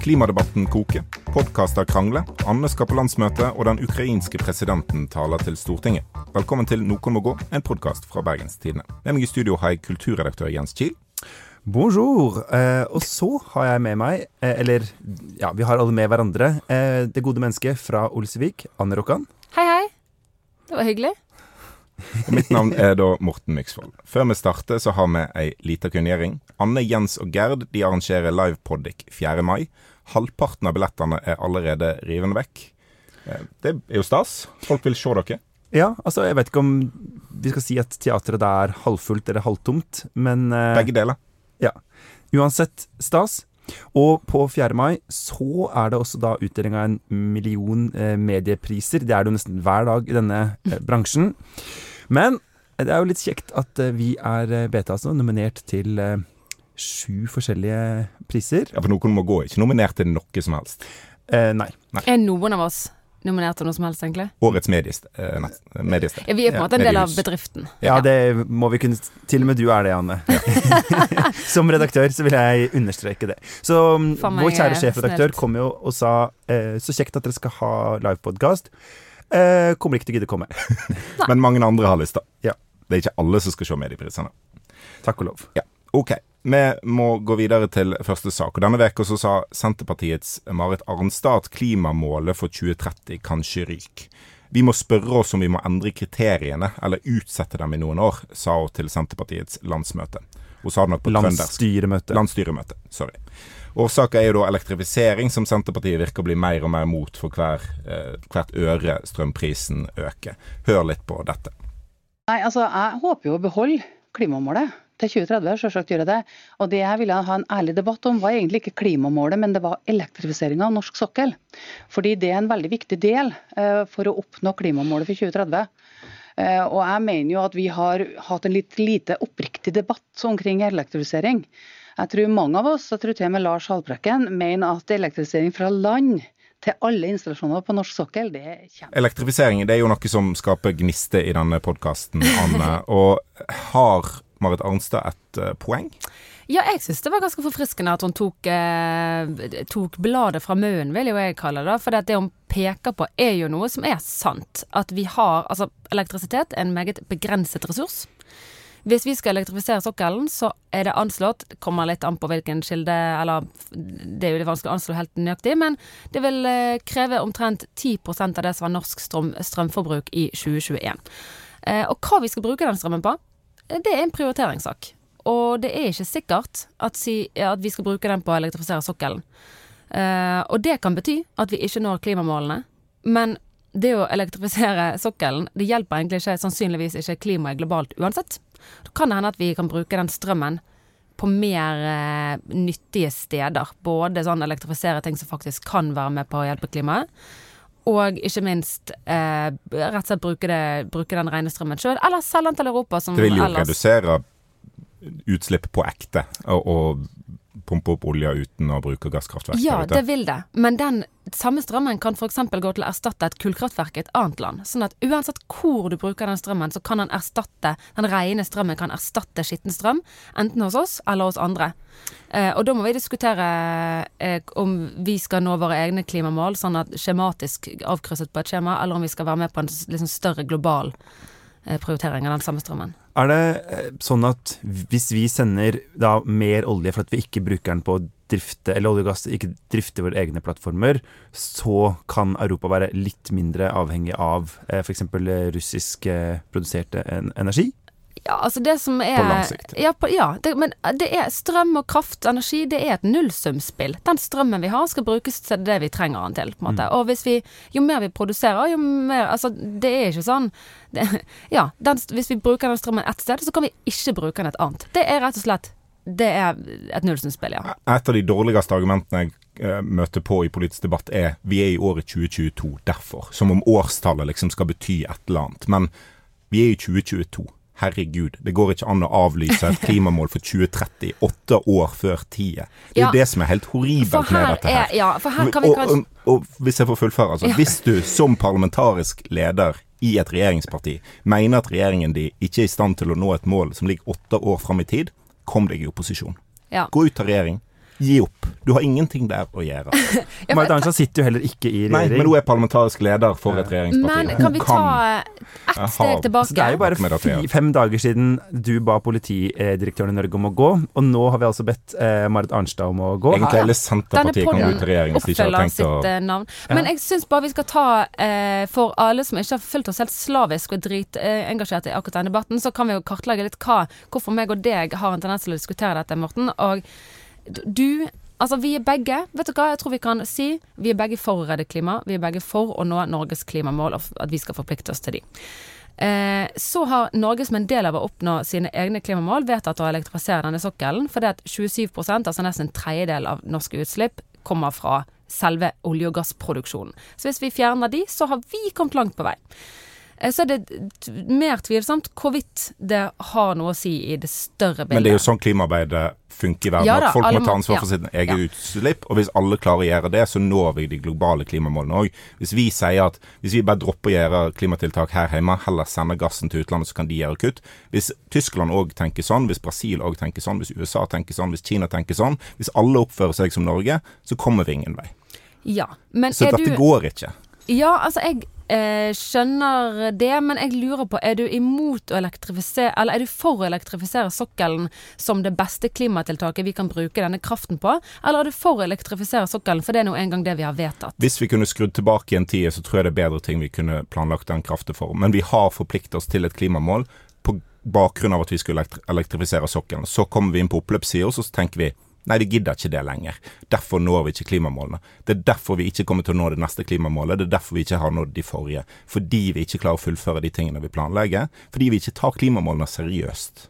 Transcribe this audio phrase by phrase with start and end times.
[0.00, 6.06] Klimadebatten koker, podkaster krangler, Anne skal på landsmøte, og den ukrainske presidenten taler til Stortinget.
[6.32, 8.86] Velkommen til Noen må gå, en podkast fra Bergens Tidende.
[9.04, 10.94] Med meg i studio har jeg kulturredaktør Jens Kiel.
[11.68, 12.40] Bonjour.
[12.48, 14.88] Eh, og så har jeg med meg, eh, eller
[15.36, 19.28] ja, vi har alle med hverandre, eh, det gode mennesket fra Olsevik, Anne Rokkan.
[19.52, 19.88] Hei, hei.
[20.70, 21.12] Det var hyggelig.
[22.32, 23.92] Mitt navn er da Morten Myksvold.
[24.08, 26.38] Før vi starter, så har vi ei lita kunngjøring.
[26.60, 29.44] Anne, Jens og Gerd de arrangerer livepodic 4.
[29.44, 29.68] mai.
[30.14, 32.64] Halvparten av billettene er allerede rivende vekk.
[33.26, 34.46] Eh, Det er jo stas.
[34.66, 35.40] Folk vil se dere.
[35.70, 36.72] Ja, altså jeg vet ikke om
[37.40, 41.18] vi skal si at teatret er halvfullt eller halvtomt, men eh, Begge deler.
[41.62, 41.70] Ja.
[42.34, 43.44] Uansett stas.
[43.94, 44.74] Og på 4.
[44.74, 46.96] mai så er det også da utdeling av en
[47.36, 49.04] million eh, mediepriser.
[49.06, 50.40] Det er det jo nesten hver dag i denne
[50.82, 51.36] bransjen.
[52.10, 52.40] Men
[52.80, 56.00] det er jo litt kjekt at vi er beta altså nominert til
[56.80, 57.82] sju forskjellige
[58.30, 58.70] priser.
[58.72, 59.42] Ja, for noen må gå.
[59.46, 60.86] Ikke nominert til noe som helst.
[61.30, 61.68] Eh, nei.
[62.06, 62.88] Er noen av oss
[63.26, 64.30] nominert til noe som helst, egentlig?
[64.44, 65.36] Årets mediest, eh,
[65.84, 66.24] mediested.
[66.26, 67.68] Ja, vi er på en Ja, måte en del av bedriften.
[67.84, 70.22] Ja, det må vi kunne Til og med du er det, Anne.
[71.54, 73.36] Som redaktør så vil jeg understreke det.
[73.62, 77.36] Så um, meg vår kjære sjefredaktør kom jo og sa eh, så kjekt at dere
[77.36, 78.72] skal ha livepodkast.
[79.30, 80.48] Eh, kommer ikke til å gidde komme.
[81.28, 82.24] Men mange andre har lyst, da.
[82.42, 82.56] Ja.
[82.88, 84.32] Det er ikke alle som skal se medieprisene.
[85.04, 85.46] Takk og lov.
[85.54, 85.62] Ja,
[85.94, 86.16] ok.
[86.42, 88.56] Vi må gå videre til første sak.
[88.56, 94.08] og Denne veka så sa Senterpartiets Marit Arnstad at klimamålet for 2030 kanskje ryker.
[94.50, 98.24] Vi må spørre oss om vi må endre kriteriene, eller utsette dem i noen år,
[98.32, 100.24] sa hun til Senterpartiets landsmøte.
[100.64, 101.12] Hun sa det nok på.
[101.14, 102.16] Landsstyremøte.
[102.16, 102.80] Landsstyremøte.
[102.90, 103.14] Sorry.
[103.78, 107.30] Årsaken er jo da elektrifisering, som Senterpartiet virker å bli mer og mer mot for
[107.36, 110.40] hver, eh, hvert øre strømprisen øker.
[110.66, 111.54] Hør litt på dette.
[112.32, 113.84] Nei, altså jeg håper jo å beholde
[114.16, 116.20] klimamålet til 2030, selvsagt gjør jeg det.
[116.60, 119.64] Og det jeg ville ha en ærlig debatt om, var egentlig ikke klimamålet, men det
[119.64, 121.34] var elektrifiseringa av norsk sokkel.
[121.92, 125.68] Fordi det er en veldig viktig del eh, for å oppnå klimamålet for 2030.
[126.40, 130.64] Eh, og jeg mener jo at vi har hatt en litt lite oppriktig debatt omkring
[130.66, 131.44] elektrifisering.
[132.00, 135.52] Jeg tror mange av oss, jeg tror til og med Lars Haltbrekken, mener at elektrifisering
[135.52, 136.20] fra land
[136.64, 138.92] til alle installasjoner på norsk sokkel, det er kjempe...
[139.00, 142.72] Elektrifisering det er jo noe som skaper gniste i denne podkasten, Anne.
[143.00, 143.20] Og
[143.72, 145.90] har Marit Arnstad et uh, poeng?
[146.50, 150.90] Ja, jeg syns det var ganske forfriskende at hun tok, eh, tok bladet fra munnen,
[150.96, 151.76] vil jo jeg kalle det.
[151.78, 154.64] For det hun peker på er jo noe som er sant.
[154.74, 158.08] At vi har Altså, elektrisitet er en meget begrenset ressurs.
[158.82, 162.94] Hvis vi skal elektrifisere sokkelen, så er det anslått kommer litt an på hvilken kilde
[163.20, 165.76] Eller det er jo det vanskelig å anslå helt nøyaktig, men
[166.10, 170.98] det vil eh, kreve omtrent 10% av det som var norsk strøm, strømforbruk i 2021.
[171.68, 173.14] Eh, og hva vi skal bruke den strømmen på,
[173.70, 174.94] det er en prioriteringssak.
[175.28, 178.82] Og det er ikke sikkert at, si, at vi skal bruke den på å elektrifisere
[178.84, 179.22] sokkelen.
[179.90, 182.62] Uh, og det kan bety at vi ikke når klimamålene.
[183.10, 183.36] Men
[183.72, 188.40] det å elektrifisere sokkelen, det hjelper egentlig ikke, sannsynligvis ikke klimaet globalt uansett.
[188.86, 190.60] Da kan det hende at vi kan bruke den strømmen
[191.20, 193.74] på mer uh, nyttige steder.
[193.84, 197.10] Både sånn elektrifisere ting som faktisk kan være med på å hjelpe klimaet.
[197.88, 202.24] Og ikke minst eh, rett og slett bruke, det, bruke den rene strømmen sjøl, eller
[202.24, 203.00] selge den til Europa.
[203.00, 204.18] Som Det vil jo ellers redusere
[205.30, 210.22] utslipp på ekte, og, og pumpe opp olja uten å bruke gasskraftverk Ja, det vil
[210.26, 210.42] det.
[210.52, 211.02] Men den
[211.34, 212.38] samme strømmen kan f.eks.
[212.50, 214.62] gå til å erstatte et kullkraftverk i et annet land.
[214.66, 218.78] Sånn at uansett hvor du bruker den strømmen, så kan den erstatte den rene strømmen
[218.78, 220.02] kan erstatte skitten strøm.
[220.38, 221.72] Enten hos oss eller hos andre.
[222.30, 223.48] Eh, og da må vi diskutere
[224.22, 228.78] eh, om vi skal nå våre egne klimamål, sånn at skjematisk avkrysset på et skjema,
[228.82, 230.94] eller om vi skal være med på en liksom større global
[231.64, 232.94] prioritering av den samme strømmen.
[233.18, 233.42] Er det
[233.74, 237.84] eh, sånn at hvis vi sender da mer olje for at vi ikke bruker den
[237.86, 241.00] på å drifte, eller olje og gass ikke drifte våre egne plattformer,
[241.34, 245.04] så kan Europa være litt mindre avhengig av eh, f.eks.
[245.56, 247.70] russisk eh, produserte en energi?
[248.24, 249.72] Ja, altså det som er På lang sikt.
[249.78, 253.96] Ja, på, ja det, men det er strøm og kraft, energi, det er et nullsumspill.
[254.06, 256.88] Den strømmen vi har skal brukes til det vi trenger den til, på en måte.
[256.96, 257.38] Og hvis vi,
[257.72, 260.50] jo mer vi produserer, jo mer Altså, det er ikke sånn
[260.94, 261.06] det,
[261.56, 264.50] Ja, den, hvis vi bruker den strømmen ett sted, så kan vi ikke bruke den
[264.50, 264.88] et annet.
[264.96, 265.70] Det er rett og slett
[266.04, 266.58] Det er
[266.96, 267.76] et nullsumspill, ja.
[267.94, 271.72] Et av de dårligste argumentene jeg eh, møter på i politisk debatt er vi er
[271.74, 273.30] i året 2022, derfor.
[273.32, 275.68] Som om årstallet liksom skal bety et eller annet.
[275.68, 275.88] Men
[276.50, 277.46] vi er i 2022.
[277.80, 282.66] Herregud, det går ikke an å avlyse et klimamål for 2030 åtte år før tida.
[282.92, 283.06] Det er Ja.
[283.10, 284.86] jo det som er helt horribelt med dette her.
[284.90, 287.46] er Ja, for her kan vi og, og, og hvis jeg får fullføre, altså.
[287.48, 287.54] Ja.
[287.54, 292.72] Hvis du som parlamentarisk leder i et regjeringsparti mener at regjeringen din ikke er i
[292.72, 295.10] stand til å nå et mål som ligger åtte år fram i tid,
[295.44, 296.36] kom deg i opposisjon.
[296.70, 296.86] Ja.
[296.92, 297.60] Gå ut av regjering.
[298.00, 298.46] Gi opp.
[298.64, 299.92] Du har ingenting der å gjøre.
[300.50, 301.92] Ja, Marit Arnstad sitter jo heller ikke i regjering.
[301.94, 304.24] Nei, men hun er parlamentarisk leder for et regjeringsparti.
[304.26, 304.78] Men kan vi ta
[305.20, 306.48] ett steg tilbake?
[306.48, 310.52] Så det er jo bare fem dager siden du ba politidirektøren i Norge om å
[310.56, 313.36] gå, og nå har vi altså bedt eh, Marit Arnstad om å gå.
[313.36, 316.10] Egentlig hele Senterpartiet kan gå ut i regjering hvis de ikke har tenkt å sitt
[316.10, 316.50] eh, navn.
[316.72, 317.86] Men jeg syns bare vi skal ta,
[318.26, 322.32] eh, for alle som ikke har fulgt oss helt slavisk og dritengasjert i akkurat denne
[322.32, 325.46] debatten, så kan vi jo kartlegge litt hva, hvorfor meg og deg har en tendens
[325.46, 326.50] til å diskutere dette, Morten.
[326.58, 326.84] Og
[327.46, 328.08] du
[328.40, 330.54] Altså, vi er begge Vet du hva jeg tror vi kan si?
[330.80, 331.98] Vi er begge for å redde klima.
[332.08, 335.18] Vi er begge for å nå Norges klimamål, og at vi skal forplikte oss til
[335.18, 335.20] de.
[336.00, 339.88] Eh, så har Norge som en del av å oppnå sine egne klimamål vedtatt å
[339.90, 345.02] elektrifisere denne sokkelen, fordi at 27% altså nesten en tredjedel av norske utslipp, kommer fra
[345.28, 346.96] selve olje- og gassproduksjonen.
[347.20, 349.36] Så hvis vi fjerner de, så har vi kommet langt på vei.
[350.20, 350.80] Eh, Så er det
[351.28, 354.94] mer tvilsomt hvorvidt det har noe å si i det større bildet.
[354.94, 356.86] Men det er jo sånn klimaarbeidet funker i verden.
[356.88, 357.80] Ja da, at folk må ta ansvar ja.
[357.80, 358.44] for sitt eget Ja.
[358.48, 359.04] utslipp.
[359.10, 362.10] Og hvis alle klarer å gjøre det, så når vi de globale klimamålene òg.
[362.40, 366.16] Hvis vi sier at hvis vi bare dropper å gjøre klimatiltak her hjemme, heller sender
[366.16, 367.60] gassen til utlandet, så kan de gjøre kutt.
[367.92, 371.64] Hvis Tyskland òg tenker sånn, hvis Brasil òg tenker sånn, hvis USA tenker sånn, hvis
[371.66, 375.10] Kina tenker sånn, hvis alle oppfører seg som Norge, så kommer vi ingen vei.
[375.64, 377.32] Ja, men Så er dette du går ikke.
[377.68, 378.46] Ja, altså jeg
[379.16, 383.62] skjønner det, men jeg lurer på Er du imot å elektrifisere Eller er du for
[383.62, 384.88] å elektrifisere sokkelen
[385.20, 387.96] som det beste klimatiltaket vi kan bruke denne kraften på?
[388.22, 390.76] Eller er du for å elektrifisere sokkelen, for det er nå engang det vi har
[390.78, 391.16] vedtatt?
[391.20, 393.60] Hvis vi kunne skrudd tilbake i en tid, så tror jeg det er bedre ting
[393.62, 395.14] vi kunne planlagt den kraften for.
[395.14, 397.06] Men vi har forpliktet oss til et klimamål
[397.42, 400.06] på bakgrunn av at vi skulle elektrifisere sokkelen.
[400.06, 401.92] Så kommer vi inn på oppløpssida, og så tenker vi
[402.30, 403.40] nei, vi gidder ikke det lenger.
[403.74, 405.00] Derfor når vi ikke klimamålene.
[405.26, 407.40] Det er derfor vi ikke kommer til å nå det neste klimamålet.
[407.42, 408.86] Det er derfor vi ikke har nådd de forrige.
[409.10, 411.50] Fordi vi ikke klarer å fullføre de tingene vi planlegger.
[411.74, 413.66] Fordi vi ikke tar klimamålene seriøst.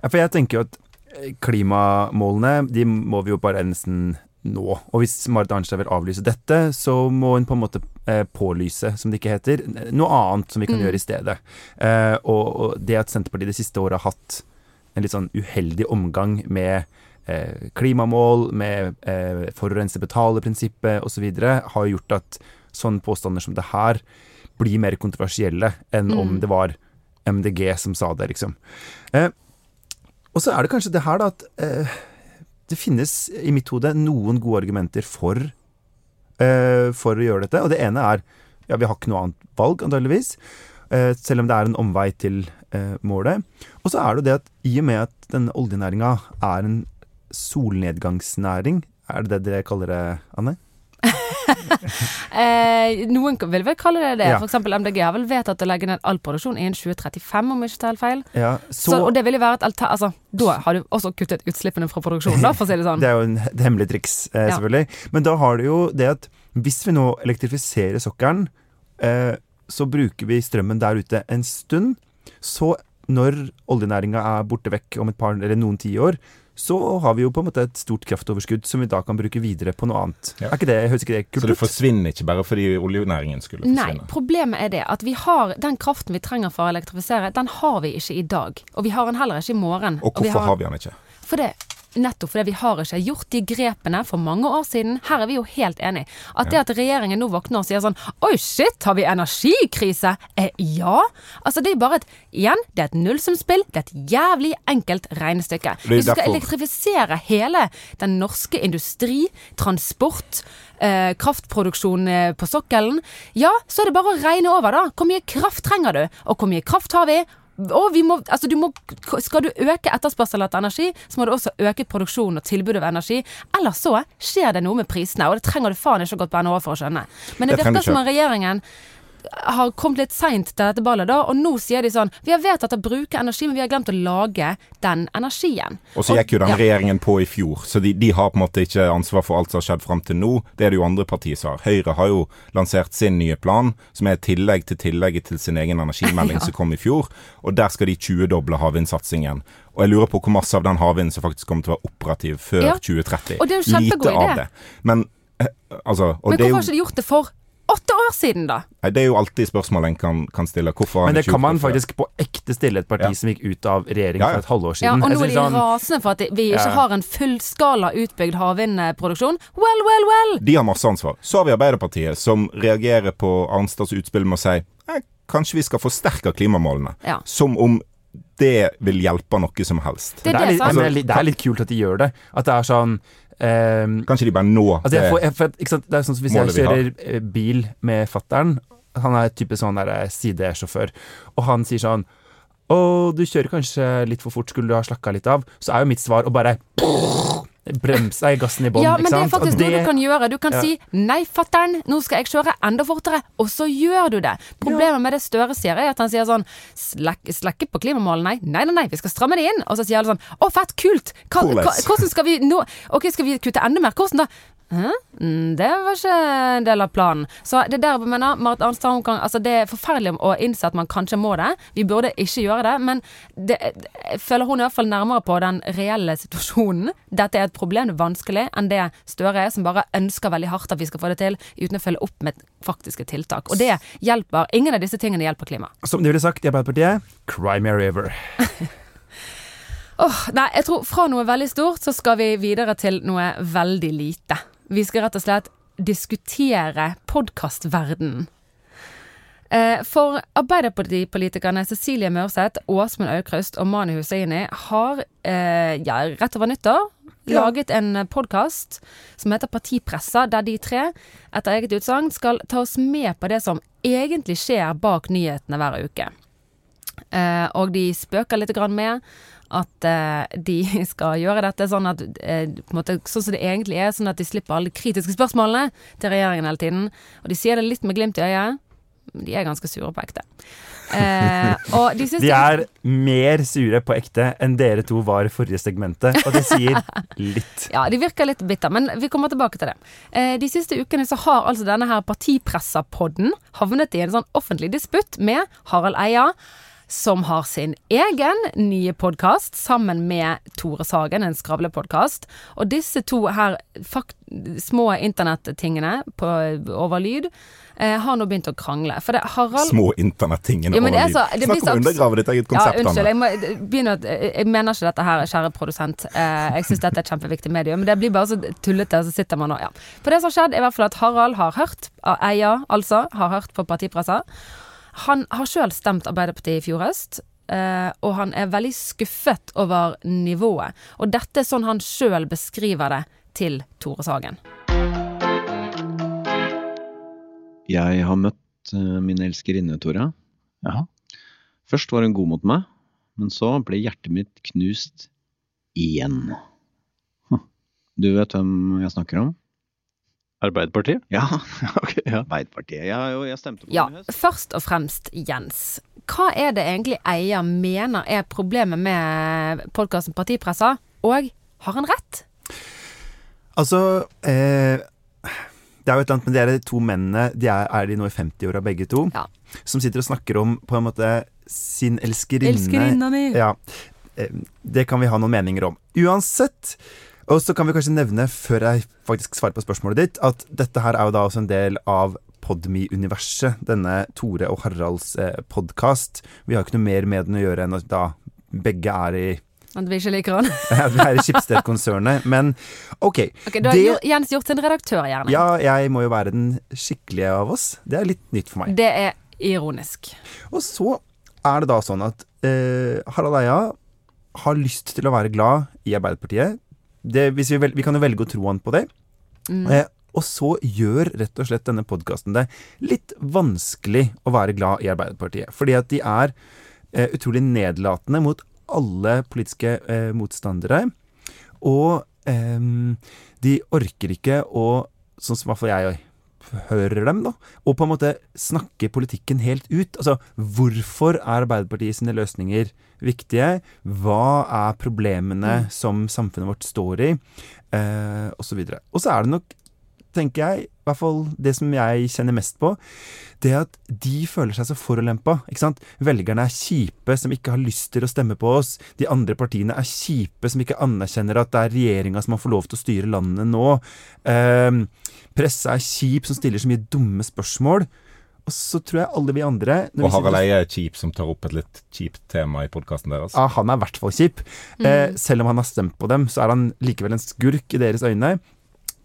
[0.00, 0.80] Ja, for jeg tenker jo at
[1.18, 4.14] eh, klimamålene, de må vi jo bare nesten
[4.48, 4.66] nå.
[4.92, 8.94] Og hvis Marit Arnstad vil avlyse dette, så må hun på en måte eh, pålyse,
[8.96, 10.86] som det ikke heter, noe annet som vi kan Mm.
[10.86, 11.36] gjøre i stedet.
[11.76, 14.42] Eh, og, det at Senterpartiet det siste året har hatt
[14.96, 16.88] en litt sånn uheldig omgang med
[17.78, 21.26] klimamål, med eh, forurenser betaler-prinsippet osv.,
[21.74, 22.38] har gjort at
[22.76, 24.00] sånne påstander som det her
[24.60, 26.40] blir mer kontroversielle enn om Mm.
[26.40, 26.76] det var
[27.26, 28.54] MDG som sa det, liksom.
[29.12, 29.30] Eh,
[30.34, 31.88] og så er det kanskje det her, da, at eh,
[32.70, 35.36] det finnes i mitt hode noen gode argumenter for,
[36.38, 37.62] eh, for å gjøre dette.
[37.62, 38.22] Og det ene er
[38.70, 40.36] ja, vi har ikke noe annet valg, antageligvis.
[40.90, 43.42] Eh, selv om det er en omvei til eh, målet.
[43.82, 46.86] Og så er det jo det at i og med at denne oljenæringa er en
[47.34, 50.02] solnedgangsnæring, er det det dere kaller det,
[50.38, 50.56] Anne?
[52.30, 54.26] Eh, noen vil vel kalle det det.
[54.30, 54.38] Ja.
[54.44, 57.80] Eksempel MDG har vel vedtatt å legge ned all produksjon innen 2035, om jeg ikke
[57.82, 58.22] tar feil.
[58.38, 59.90] Ja, Så, og det vil jo være et alter...
[59.90, 63.00] Altså, da har du også kuttet utslippene fra produksjonen, da, for å si det sånn.
[63.02, 64.56] Det er jo en, et hemmelig triks, eh, Ja.
[64.56, 65.00] selvfølgelig.
[65.16, 68.46] Men da har du jo det at hvis vi nå elektrifiserer sokkelen,
[69.06, 69.34] eh,
[69.70, 71.96] så bruker vi strømmen der ute en stund.
[72.42, 72.76] Så
[73.10, 76.18] når oljenæringa er borte vekk om et par eller noen tiår,
[76.60, 79.40] så har vi jo på en måte et stort kraftoverskudd som vi da kan bruke
[79.42, 80.32] videre på noe annet.
[80.42, 80.50] Ja.
[80.50, 83.96] Er ikke det, Høres ikke det Så det forsvinner ikke bare fordi oljenæringen skulle forsvinne?
[84.00, 87.50] Nei, problemet er det at vi har den kraften vi trenger for å elektrifisere, den
[87.60, 88.64] har vi ikke i dag.
[88.74, 90.00] Og vi har den heller ikke i morgen.
[90.04, 90.94] Og hvorfor har vi den ikke?
[91.30, 91.52] For det,
[91.98, 95.00] nettopp fordi vi har ikke gjort de grepene for mange år siden.
[95.08, 96.06] Her er vi jo helt enig.
[96.38, 100.14] At det at regjeringen nå våkner og sier sånn Oi, shit, har vi energikrise?
[100.38, 101.00] Eh, ja.
[101.42, 103.64] Altså, det er bare et Igjen, det er et nullsumspill.
[103.74, 105.72] Det er et jævlig enkelt regnestykke.
[105.82, 107.64] Hvis du skal elektrifisere hele
[107.98, 109.24] den norske industri,
[109.58, 110.44] transport,
[110.78, 113.00] eh, kraftproduksjon eh, på sokkelen,
[113.34, 114.84] ja, så er det bare å regne over, da.
[114.94, 116.02] Hvor mye kraft trenger du?
[116.30, 117.18] Og hvor mye kraft har vi?
[117.68, 118.70] Og vi må, altså du må,
[119.22, 122.88] skal du øke etterspørselen etter energi, så må du også øke produksjonen og tilbudet av
[122.90, 123.20] energi.
[123.58, 126.32] Ellers så skjer det noe med prisene, og det trenger du faen ikke å gått
[126.32, 127.04] på NHO for å skjønne.
[127.38, 128.62] Men det, Det virker som om regjeringen
[129.32, 132.40] har kommet litt seint til dette ballet, da, og nå sier de sånn Vi har
[132.42, 135.78] vedtatt å bruke energi, men vi har glemt å lage den energien.
[135.94, 136.58] Og så gikk jo den ja.
[136.60, 139.50] regjeringen på i fjor, så de, de har på en måte ikke ansvar for alt
[139.52, 140.32] som har skjedd fram til nå.
[140.56, 141.64] Det er det jo andre partier som har.
[141.66, 142.20] Høyre har jo
[142.56, 146.44] lansert sin nye plan, som er et tillegg til tillegget til sin egen energimelding Ja.
[146.46, 147.08] som kom i fjor.
[147.42, 149.42] Og der skal de 20-doble havvindsatsingen.
[149.74, 151.90] Og jeg lurer på hvor masse av den havvinden som faktisk kommer til å være
[151.92, 152.76] operativ før Ja.
[152.78, 153.36] 2030.
[153.40, 154.46] Og det er jo kjempegod idé.
[154.82, 155.04] Men
[155.40, 155.50] eh,
[155.84, 157.30] altså Men hvorfor har de ikke gjort det for
[157.72, 158.62] åtte år siden, da?
[158.82, 160.72] nei, det er jo alltid spørsmål en kan, kan stille.
[160.76, 163.14] Hvorfor Men det kan man faktisk på ekte stille et parti Ja.
[163.14, 164.32] som gikk ut av regjering Ja, ja.
[164.32, 164.88] for et halvår siden.
[164.88, 166.74] Ja, og nå er de sånn- rasende for at vi ikke Ja.
[166.78, 169.38] har en fullskala utbygd havvindproduksjon.
[169.56, 170.38] Well, well, well!
[170.42, 171.16] De har masse ansvar.
[171.22, 174.62] Så har vi Arbeiderpartiet, som reagerer på Arnstads utspill med å si
[175.30, 176.96] kanskje vi skal forsterke klimamålene.
[177.06, 177.20] Ja.
[177.24, 177.80] Som om
[178.40, 180.24] det vil hjelpe noe som helst.
[180.24, 182.12] Det er det, det, er litt, det er litt kult at de gjør det.
[182.34, 182.96] At det er sånn
[183.40, 185.88] eh, Kanskje de bare nå Altså jeg får, jeg, for, ikke sant?
[185.88, 188.56] Det er sånn som Hvis jeg kjører eh, bil med fattern
[189.00, 190.94] Han er type sånn der eh, sidesjåfør,
[191.36, 192.06] og han sier sånn
[192.70, 192.78] Å,
[193.16, 195.46] du kjører kanskje litt for fort, skulle du ha slakka litt av?
[195.58, 196.58] Så er jo mitt svar å bare
[197.82, 199.68] bremse deg gassen i bånn, Ja, men det er faktisk det...
[199.70, 200.28] noe du kan gjøre.
[200.30, 200.60] Du kan Ja.
[200.60, 204.36] si 'nei, fatter'n, nå skal jeg kjøre enda fortere', og så gjør du det.
[204.60, 208.38] Problemet med det Støre sier, er at han sier sånn Slekke, slekke på klimamålene', nei,
[208.42, 209.62] nei, nei, nei, vi skal stramme det inn'.
[209.68, 211.64] Og så sier alle sånn 'å, fett, kult', hva, Hvordan?
[211.64, 213.92] hva, hvordan skal vi nå Ok, skal vi kutte enda mer?
[213.92, 214.26] Hvordan da?
[214.70, 214.90] Hæ?
[215.20, 217.26] Mm, Det var ikke en del av planen.
[217.42, 220.38] Så det er der jeg mener Marit Arnstad hun kan, altså Det er forferdelig å
[220.38, 221.56] innse at man kanskje må det.
[221.74, 223.02] Vi burde ikke gjøre det, men
[223.36, 226.92] det, jeg føler hun er i hvert fall nærmere på den reelle situasjonen.
[227.10, 230.50] Dette er et problem, det er vanskelig, enn det Støre er, som bare ønsker veldig
[230.52, 233.50] hardt at vi skal få det til, uten å følge opp med faktiske tiltak.
[233.52, 234.48] Og det hjelper.
[234.56, 235.76] Ingen av disse tingene hjelper klimaet.
[235.88, 238.10] Som de ville sagt i Arbeiderpartiet Cry me a river.
[240.04, 243.94] oh, nei, jeg tror fra noe veldig stort så skal vi videre til noe veldig
[243.94, 244.40] lite.
[244.70, 245.50] Vi skal rett og slett
[245.80, 248.28] diskutere podkastverdenen.
[249.50, 256.50] Eh, For Arbeiderpartipolitikerne Cecilie Mørseth, Åsmund Aukrust og Mani Hussaini har eh, ja, rett over
[256.52, 256.86] nyttår
[257.26, 257.42] Ja.
[257.44, 258.78] laget en podkast
[259.16, 260.92] som heter Partipressa, der de tre,
[261.34, 265.84] etter eget utsagn, skal ta oss med på det som egentlig skjer bak nyhetene hver
[265.84, 266.08] uke.
[267.10, 269.02] Eh, og de spøker litt grann med
[269.50, 273.90] at eh, de skal gjøre dette sånn at eh, måte, Sånn som det egentlig er,
[273.92, 276.90] sånn at de slipper alle de kritiske spørsmålene til regjeringen hele tiden.
[277.24, 278.60] Og de sier det litt med glimt i øyet.
[279.14, 280.24] De er ganske sure på ekte.
[280.90, 285.60] Eh, og de De er mer sure på ekte enn dere to var i forrige
[285.62, 286.80] segmentet, og det sier
[287.20, 287.68] litt.
[287.74, 289.76] Ja, de virker litt bitter, men vi kommer tilbake til det.
[290.10, 294.72] Eh, de siste ukene så har altså denne her partipressa-podden havnet i en sånn offentlig
[294.74, 296.30] disputt med Harald Eia,
[296.90, 302.26] som har sin egen nye podkast sammen med Tore Sagen, en skravlepodkast.
[302.58, 303.60] Og disse to her
[304.58, 306.00] små internettingene
[306.74, 307.28] over lyd
[307.76, 308.96] eh, har nå begynt å krangle.
[309.06, 312.16] For det Harald Små internettingene Ja, er over så- det blir Snakk om å undergrave
[312.16, 313.06] ditt eget Ja, konsept, unnskyld.
[313.06, 313.28] Jeg, må,
[313.70, 313.94] begynne,
[314.34, 316.06] jeg mener ikke dette her, kjære produsent.
[316.12, 319.04] Eh, jeg syns dette er et kjempeviktig medium, men det blir bare så tullete, og
[319.04, 319.70] så sitter man og ja.
[320.02, 322.64] For det som har skjedd, er i hvert fall at Harald har hørt, eier Eia
[322.68, 324.24] altså, har hørt på partipressa.
[325.06, 327.20] Han har sjøl stemt Arbeiderpartiet i fjor høst.
[327.50, 330.76] Uh, og han er veldig skuffet over nivået.
[331.02, 333.00] Og dette er sånn han sjøl beskriver det
[333.34, 334.38] til Tore Sagen.
[337.70, 340.12] Jeg har møtt uh, min elskerinne, Tore.
[340.66, 340.86] Jaha.
[341.70, 342.66] Først var hun god mot meg,
[343.18, 345.08] men så ble hjertet mitt knust
[345.78, 346.32] igjen.
[347.30, 347.44] Huh.
[347.98, 349.34] Du vet hvem jeg snakker om?
[350.42, 351.02] Arbeiderpartiet?
[351.12, 351.26] Ja,
[351.82, 352.22] Ok, ja.
[352.22, 352.84] Arbeiderpartiet.
[352.88, 354.14] Ja, jo, jeg stemte på Ja, dem i høst.
[354.16, 355.80] først og fremst, Jens.
[356.10, 361.28] Hva er det egentlig eier mener er problemet med podkasten Partipressa, og
[361.66, 362.22] har han rett?
[363.60, 364.80] Altså eh,
[365.84, 368.08] Det er jo et eller annet med dere to mennene, de er, er de nå
[368.08, 369.26] i 50-åra begge to, Ja.
[369.64, 371.12] som sitter og snakker om på en måte
[371.50, 373.08] sin elskerinne.
[373.10, 373.22] mi.
[373.36, 373.52] Ja,
[374.16, 374.28] eh,
[374.64, 375.76] det kan vi ha noen meninger om.
[375.98, 376.76] Uansett,
[377.30, 380.82] og så kan vi kanskje nevne, før jeg faktisk svarer på spørsmålet ditt, at dette
[380.82, 386.24] her er jo da også en del av Podme-universet, denne Tore og Haralds eh, podkast.
[386.48, 388.00] Vi har ikke noe mer med den å gjøre enn at da
[388.50, 389.26] begge er i,
[389.78, 390.48] At vi ikke liker han.
[390.96, 392.24] vi er i Schibsted-konsernet.
[392.26, 392.54] Men
[392.98, 393.20] ok.
[393.46, 395.30] Ok, Da har Det- Jens gjort sin redaktør, gjerne.
[395.30, 397.68] Ja, jeg må jo være den skikkelige av oss.
[397.86, 398.74] Det er litt nytt for meg.
[398.80, 400.10] Det er ironisk.
[400.50, 400.96] Og så
[401.46, 403.60] er det da sånn at eh, Harald Eia
[404.42, 406.58] har lyst til å være glad i Arbeiderpartiet.
[407.02, 408.84] Det, hvis vi, vel, vi kan jo velge å tro han på det.
[409.48, 409.64] Mm.
[409.72, 412.48] Eh, og så gjør rett og slett denne podkasten det
[412.82, 415.54] litt vanskelig å være glad i Arbeiderpartiet.
[415.54, 416.34] Fordi at de er
[416.92, 420.84] eh, utrolig nedlatende mot alle politiske eh, motstandere.
[421.66, 422.96] Og ehm,
[423.44, 424.86] de orker ikke å,
[425.20, 426.00] sånn som i hvert fall jeg
[426.70, 429.98] hører dem, da, og på en måte snakke politikken helt ut.
[430.00, 432.72] Altså, hvorfor er Arbeiderpartiet sine løsninger
[433.04, 433.60] viktige?
[433.84, 437.14] Hva er problemene som samfunnet vårt står i?
[437.76, 438.82] Eh, og så videre.
[438.92, 439.56] Og så er det nok
[440.16, 442.72] tenker jeg, i hvert fall det som jeg kjenner mest på,
[443.44, 445.38] det at de føler seg så forulempa.
[445.48, 445.80] ikke sant?
[446.02, 448.74] Velgerne er kjipe som ikke har lyst til å stemme på oss.
[449.00, 452.54] De andre partiene er kjipe som ikke anerkjenner at det er regjeringa som har fått
[452.56, 453.66] lov til å styre landet nå.
[454.26, 454.82] Um,
[455.38, 457.86] pressa er kjip som stiller så mye dumme spørsmål.
[458.48, 461.28] Og så tror jeg alle vi andre når Og Harald Eie er kjip som tar
[461.30, 463.36] opp et litt kjipt tema i podkasten deres.
[463.36, 464.42] Ja, han er i hvert fall kjip.
[464.80, 467.82] Eh, selv om han har stemt på dem, så er han likevel en skurk i
[467.82, 468.38] deres øyne.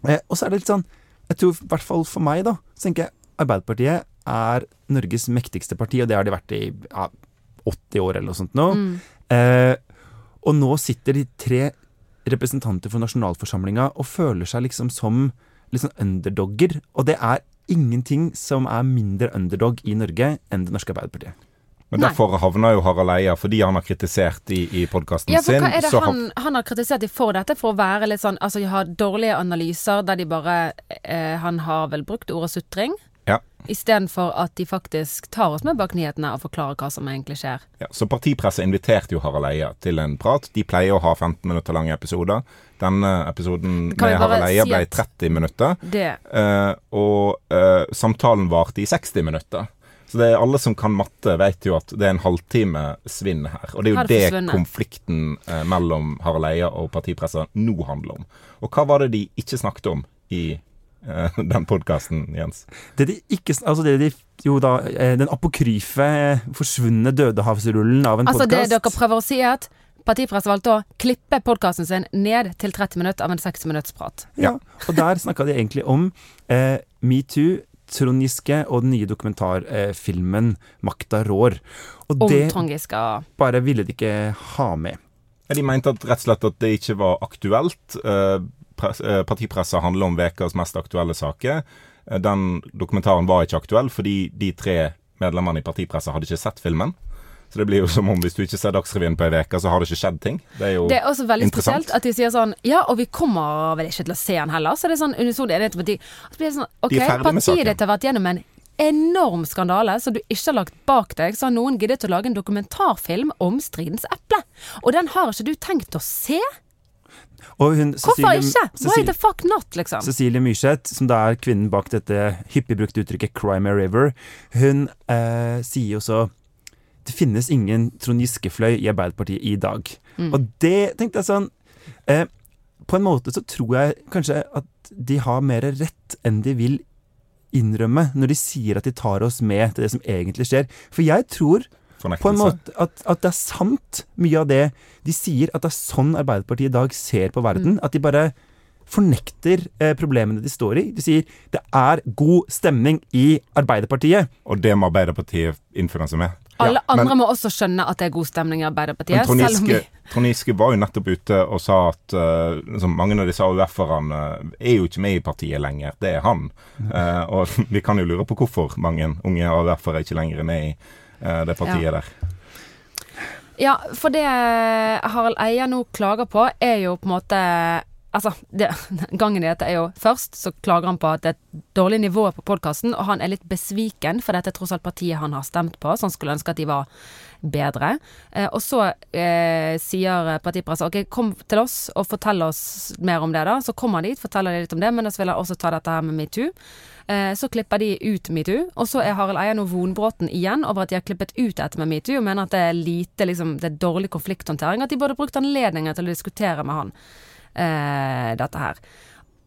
[0.07, 0.85] Eh, og så er det litt sånn
[1.29, 5.75] Jeg tror i hvert fall for meg, da, så tenker jeg Arbeiderpartiet er Norges mektigste
[5.77, 7.09] parti, og det har de vært i ja,
[7.65, 8.67] 80 år eller noe sånt nå.
[8.77, 8.93] Mm.
[9.33, 9.75] Eh,
[10.45, 11.63] og nå sitter de tre
[12.29, 15.27] representanter for nasjonalforsamlinga og føler seg liksom som
[15.83, 16.79] sånn underdogger.
[16.95, 21.35] Og det er ingenting som er mindre underdog i Norge enn det norske Arbeiderpartiet.
[21.93, 22.09] Men Nei.
[22.09, 25.61] derfor havner jo Harald Eia, fordi han har kritisert i, i podkasten Ja, for sin
[25.61, 27.53] hva er det så han, han har kritisert de for dette?
[27.59, 30.55] For å være litt sånn Altså, de har dårlige analyser der de bare
[31.03, 32.97] eh, Han har vel brukt ordet sutring?
[33.71, 37.63] Istedenfor at de faktisk tar oss med bak nyhetene og forklarer hva som egentlig skjer.
[37.81, 40.49] Ja, så partipresset inviterte jo Harald Eia til en prat.
[40.55, 42.43] De pleier å ha 15 minutter lange episoder.
[42.81, 45.77] Denne episoden Kan med Harald Eia si ble 30 minutter.
[45.81, 49.71] Det eh, og uh, samtalen varte i 60 minutter.
[50.05, 53.47] Så det er alle som kan matte, vet jo at det er en halvtime svinn
[53.49, 53.71] her.
[53.73, 58.21] Og det er jo det det konflikten eh, mellom Harald Eia og partipresset nå handler
[58.21, 58.27] om.
[58.61, 60.43] Og hva var det de ikke snakket om i
[61.53, 62.65] den podkasten, Jens?
[62.97, 64.11] Det de ikke Altså det de
[64.45, 69.23] Jo da, eh, den apokryfe, eh, forsvunne dødehavsrullen av en Altså, det dere prøver å
[69.23, 69.69] si, er at
[70.05, 74.27] partipresset valgte å klippe podkasten sin ned til 30 minutter av en 60 minutts prat.
[74.37, 76.11] Ja, og der snakka de egentlig om
[76.49, 81.59] eh, metoo, Trond Giske og den nye dokumentarfilmen 'Makta rår'.
[82.09, 83.01] Og Om det Trond Giske
[83.37, 84.97] bare ville de ikke ha med.
[85.45, 87.97] Ja, De mente at rett og slett at det ikke var aktuelt.
[88.01, 88.39] Eh,
[88.83, 91.63] eh, partipresset handler om ukas mest aktuelle saker.
[92.11, 96.59] Eh, den dokumentaren var ikke aktuell fordi de tre medlemmene i partipresset hadde ikke sett
[96.59, 96.93] filmen.
[97.49, 99.71] Så det blir jo som om hvis du ikke ser Dagsrevyen på ei uke, så
[99.71, 100.41] har det ikke skjedd ting.
[100.57, 103.05] Det er jo Det er også veldig spesielt at de sier sånn Ja, og vi
[103.05, 104.75] kommer vel ikke til å se den heller.
[104.75, 107.69] Så det er sånn unison enighet om de Så blir det sånn OK, De partiet
[107.69, 108.43] ditt har vært gjennom en
[108.81, 111.37] enorm skandale som du ikke har lagt bak deg.
[111.37, 114.41] Så har noen giddet å lage en dokumentarfilm om stridens eple.
[114.83, 116.41] Og den har ikke du tenkt å se?
[117.59, 118.89] Hun, Hvorfor Cecilie, ikke?
[118.89, 120.01] Why the fuck not, liksom?
[120.05, 124.13] Cecilie Myrseth, som da er kvinnen bak dette hyppig brukte uttrykket 'Crime a River',
[124.57, 126.27] hun eh, sier så
[127.05, 129.85] det finnes ingen Trond Giske-fløy i Arbeiderpartiet i dag.
[130.17, 130.33] Mm.
[130.33, 131.49] Og det tenkte jeg sånn
[132.09, 132.25] eh,
[132.89, 136.79] På en måte så tror jeg kanskje at de har mer rett enn de vil
[137.55, 140.67] innrømme når de sier at de tar oss med til det som egentlig skjer.
[140.93, 141.65] For jeg tror
[142.21, 144.63] på en måte at, at det er sant, mye av det
[145.05, 147.79] de sier, at det er sånn Arbeiderpartiet i dag ser på verden.
[147.85, 148.29] At de bare
[148.85, 150.87] fornekter eh, problemene de står i.
[150.95, 154.31] De sier det er god stemning i Arbeiderpartiet.
[154.45, 156.41] Og det må Arbeiderpartiet innfinne seg med.
[156.57, 159.25] Alle Ja, men- andre må også skjønne at det er god stemning i Men Arbeiderpartiet.
[159.25, 163.19] Trond vi Giske, Trond Giske var jo nettopp ute og sa at uh, liksom, mange
[163.19, 165.91] av disse AUF-erne er jo ikke med i partiet lenger.
[165.99, 166.51] Det er han.
[166.79, 170.63] Uh, og vi kan jo lure på hvorfor mange unge AUF-ere ikke lenger er med
[170.63, 170.75] i
[171.19, 172.07] det partiet der.
[173.57, 177.41] Ja, for det Harald Eia nå klager på, er jo på en måte
[178.15, 178.69] Altså, det,
[179.21, 181.99] gangen i dette er jo Først så klager han på at det er et dårlig
[182.05, 185.35] nivå på podkasten, og han er litt besviken, for dette er tross alt partiet han
[185.35, 186.87] har stemt på, så han skulle ønske at de var
[187.41, 187.95] bedre.
[188.31, 193.35] Eh, og så eh, sier partipresset OK, kom til oss og fortell oss mer om
[193.35, 193.59] det, da.
[193.61, 195.73] Så kommer han dit, forteller de litt om det, men så vil jeg også ta
[195.75, 196.49] dette her med metoo.
[197.11, 200.85] Eh, så klipper de ut metoo, og så er Harald Eia nå vonbråten igjen over
[200.85, 203.57] at de har klippet ut dette med metoo, og mener at det er lite liksom,
[203.61, 206.93] det er dårlig konflikthåndtering, at de burde brukt anledningen til å diskutere med han
[207.55, 208.79] dette her.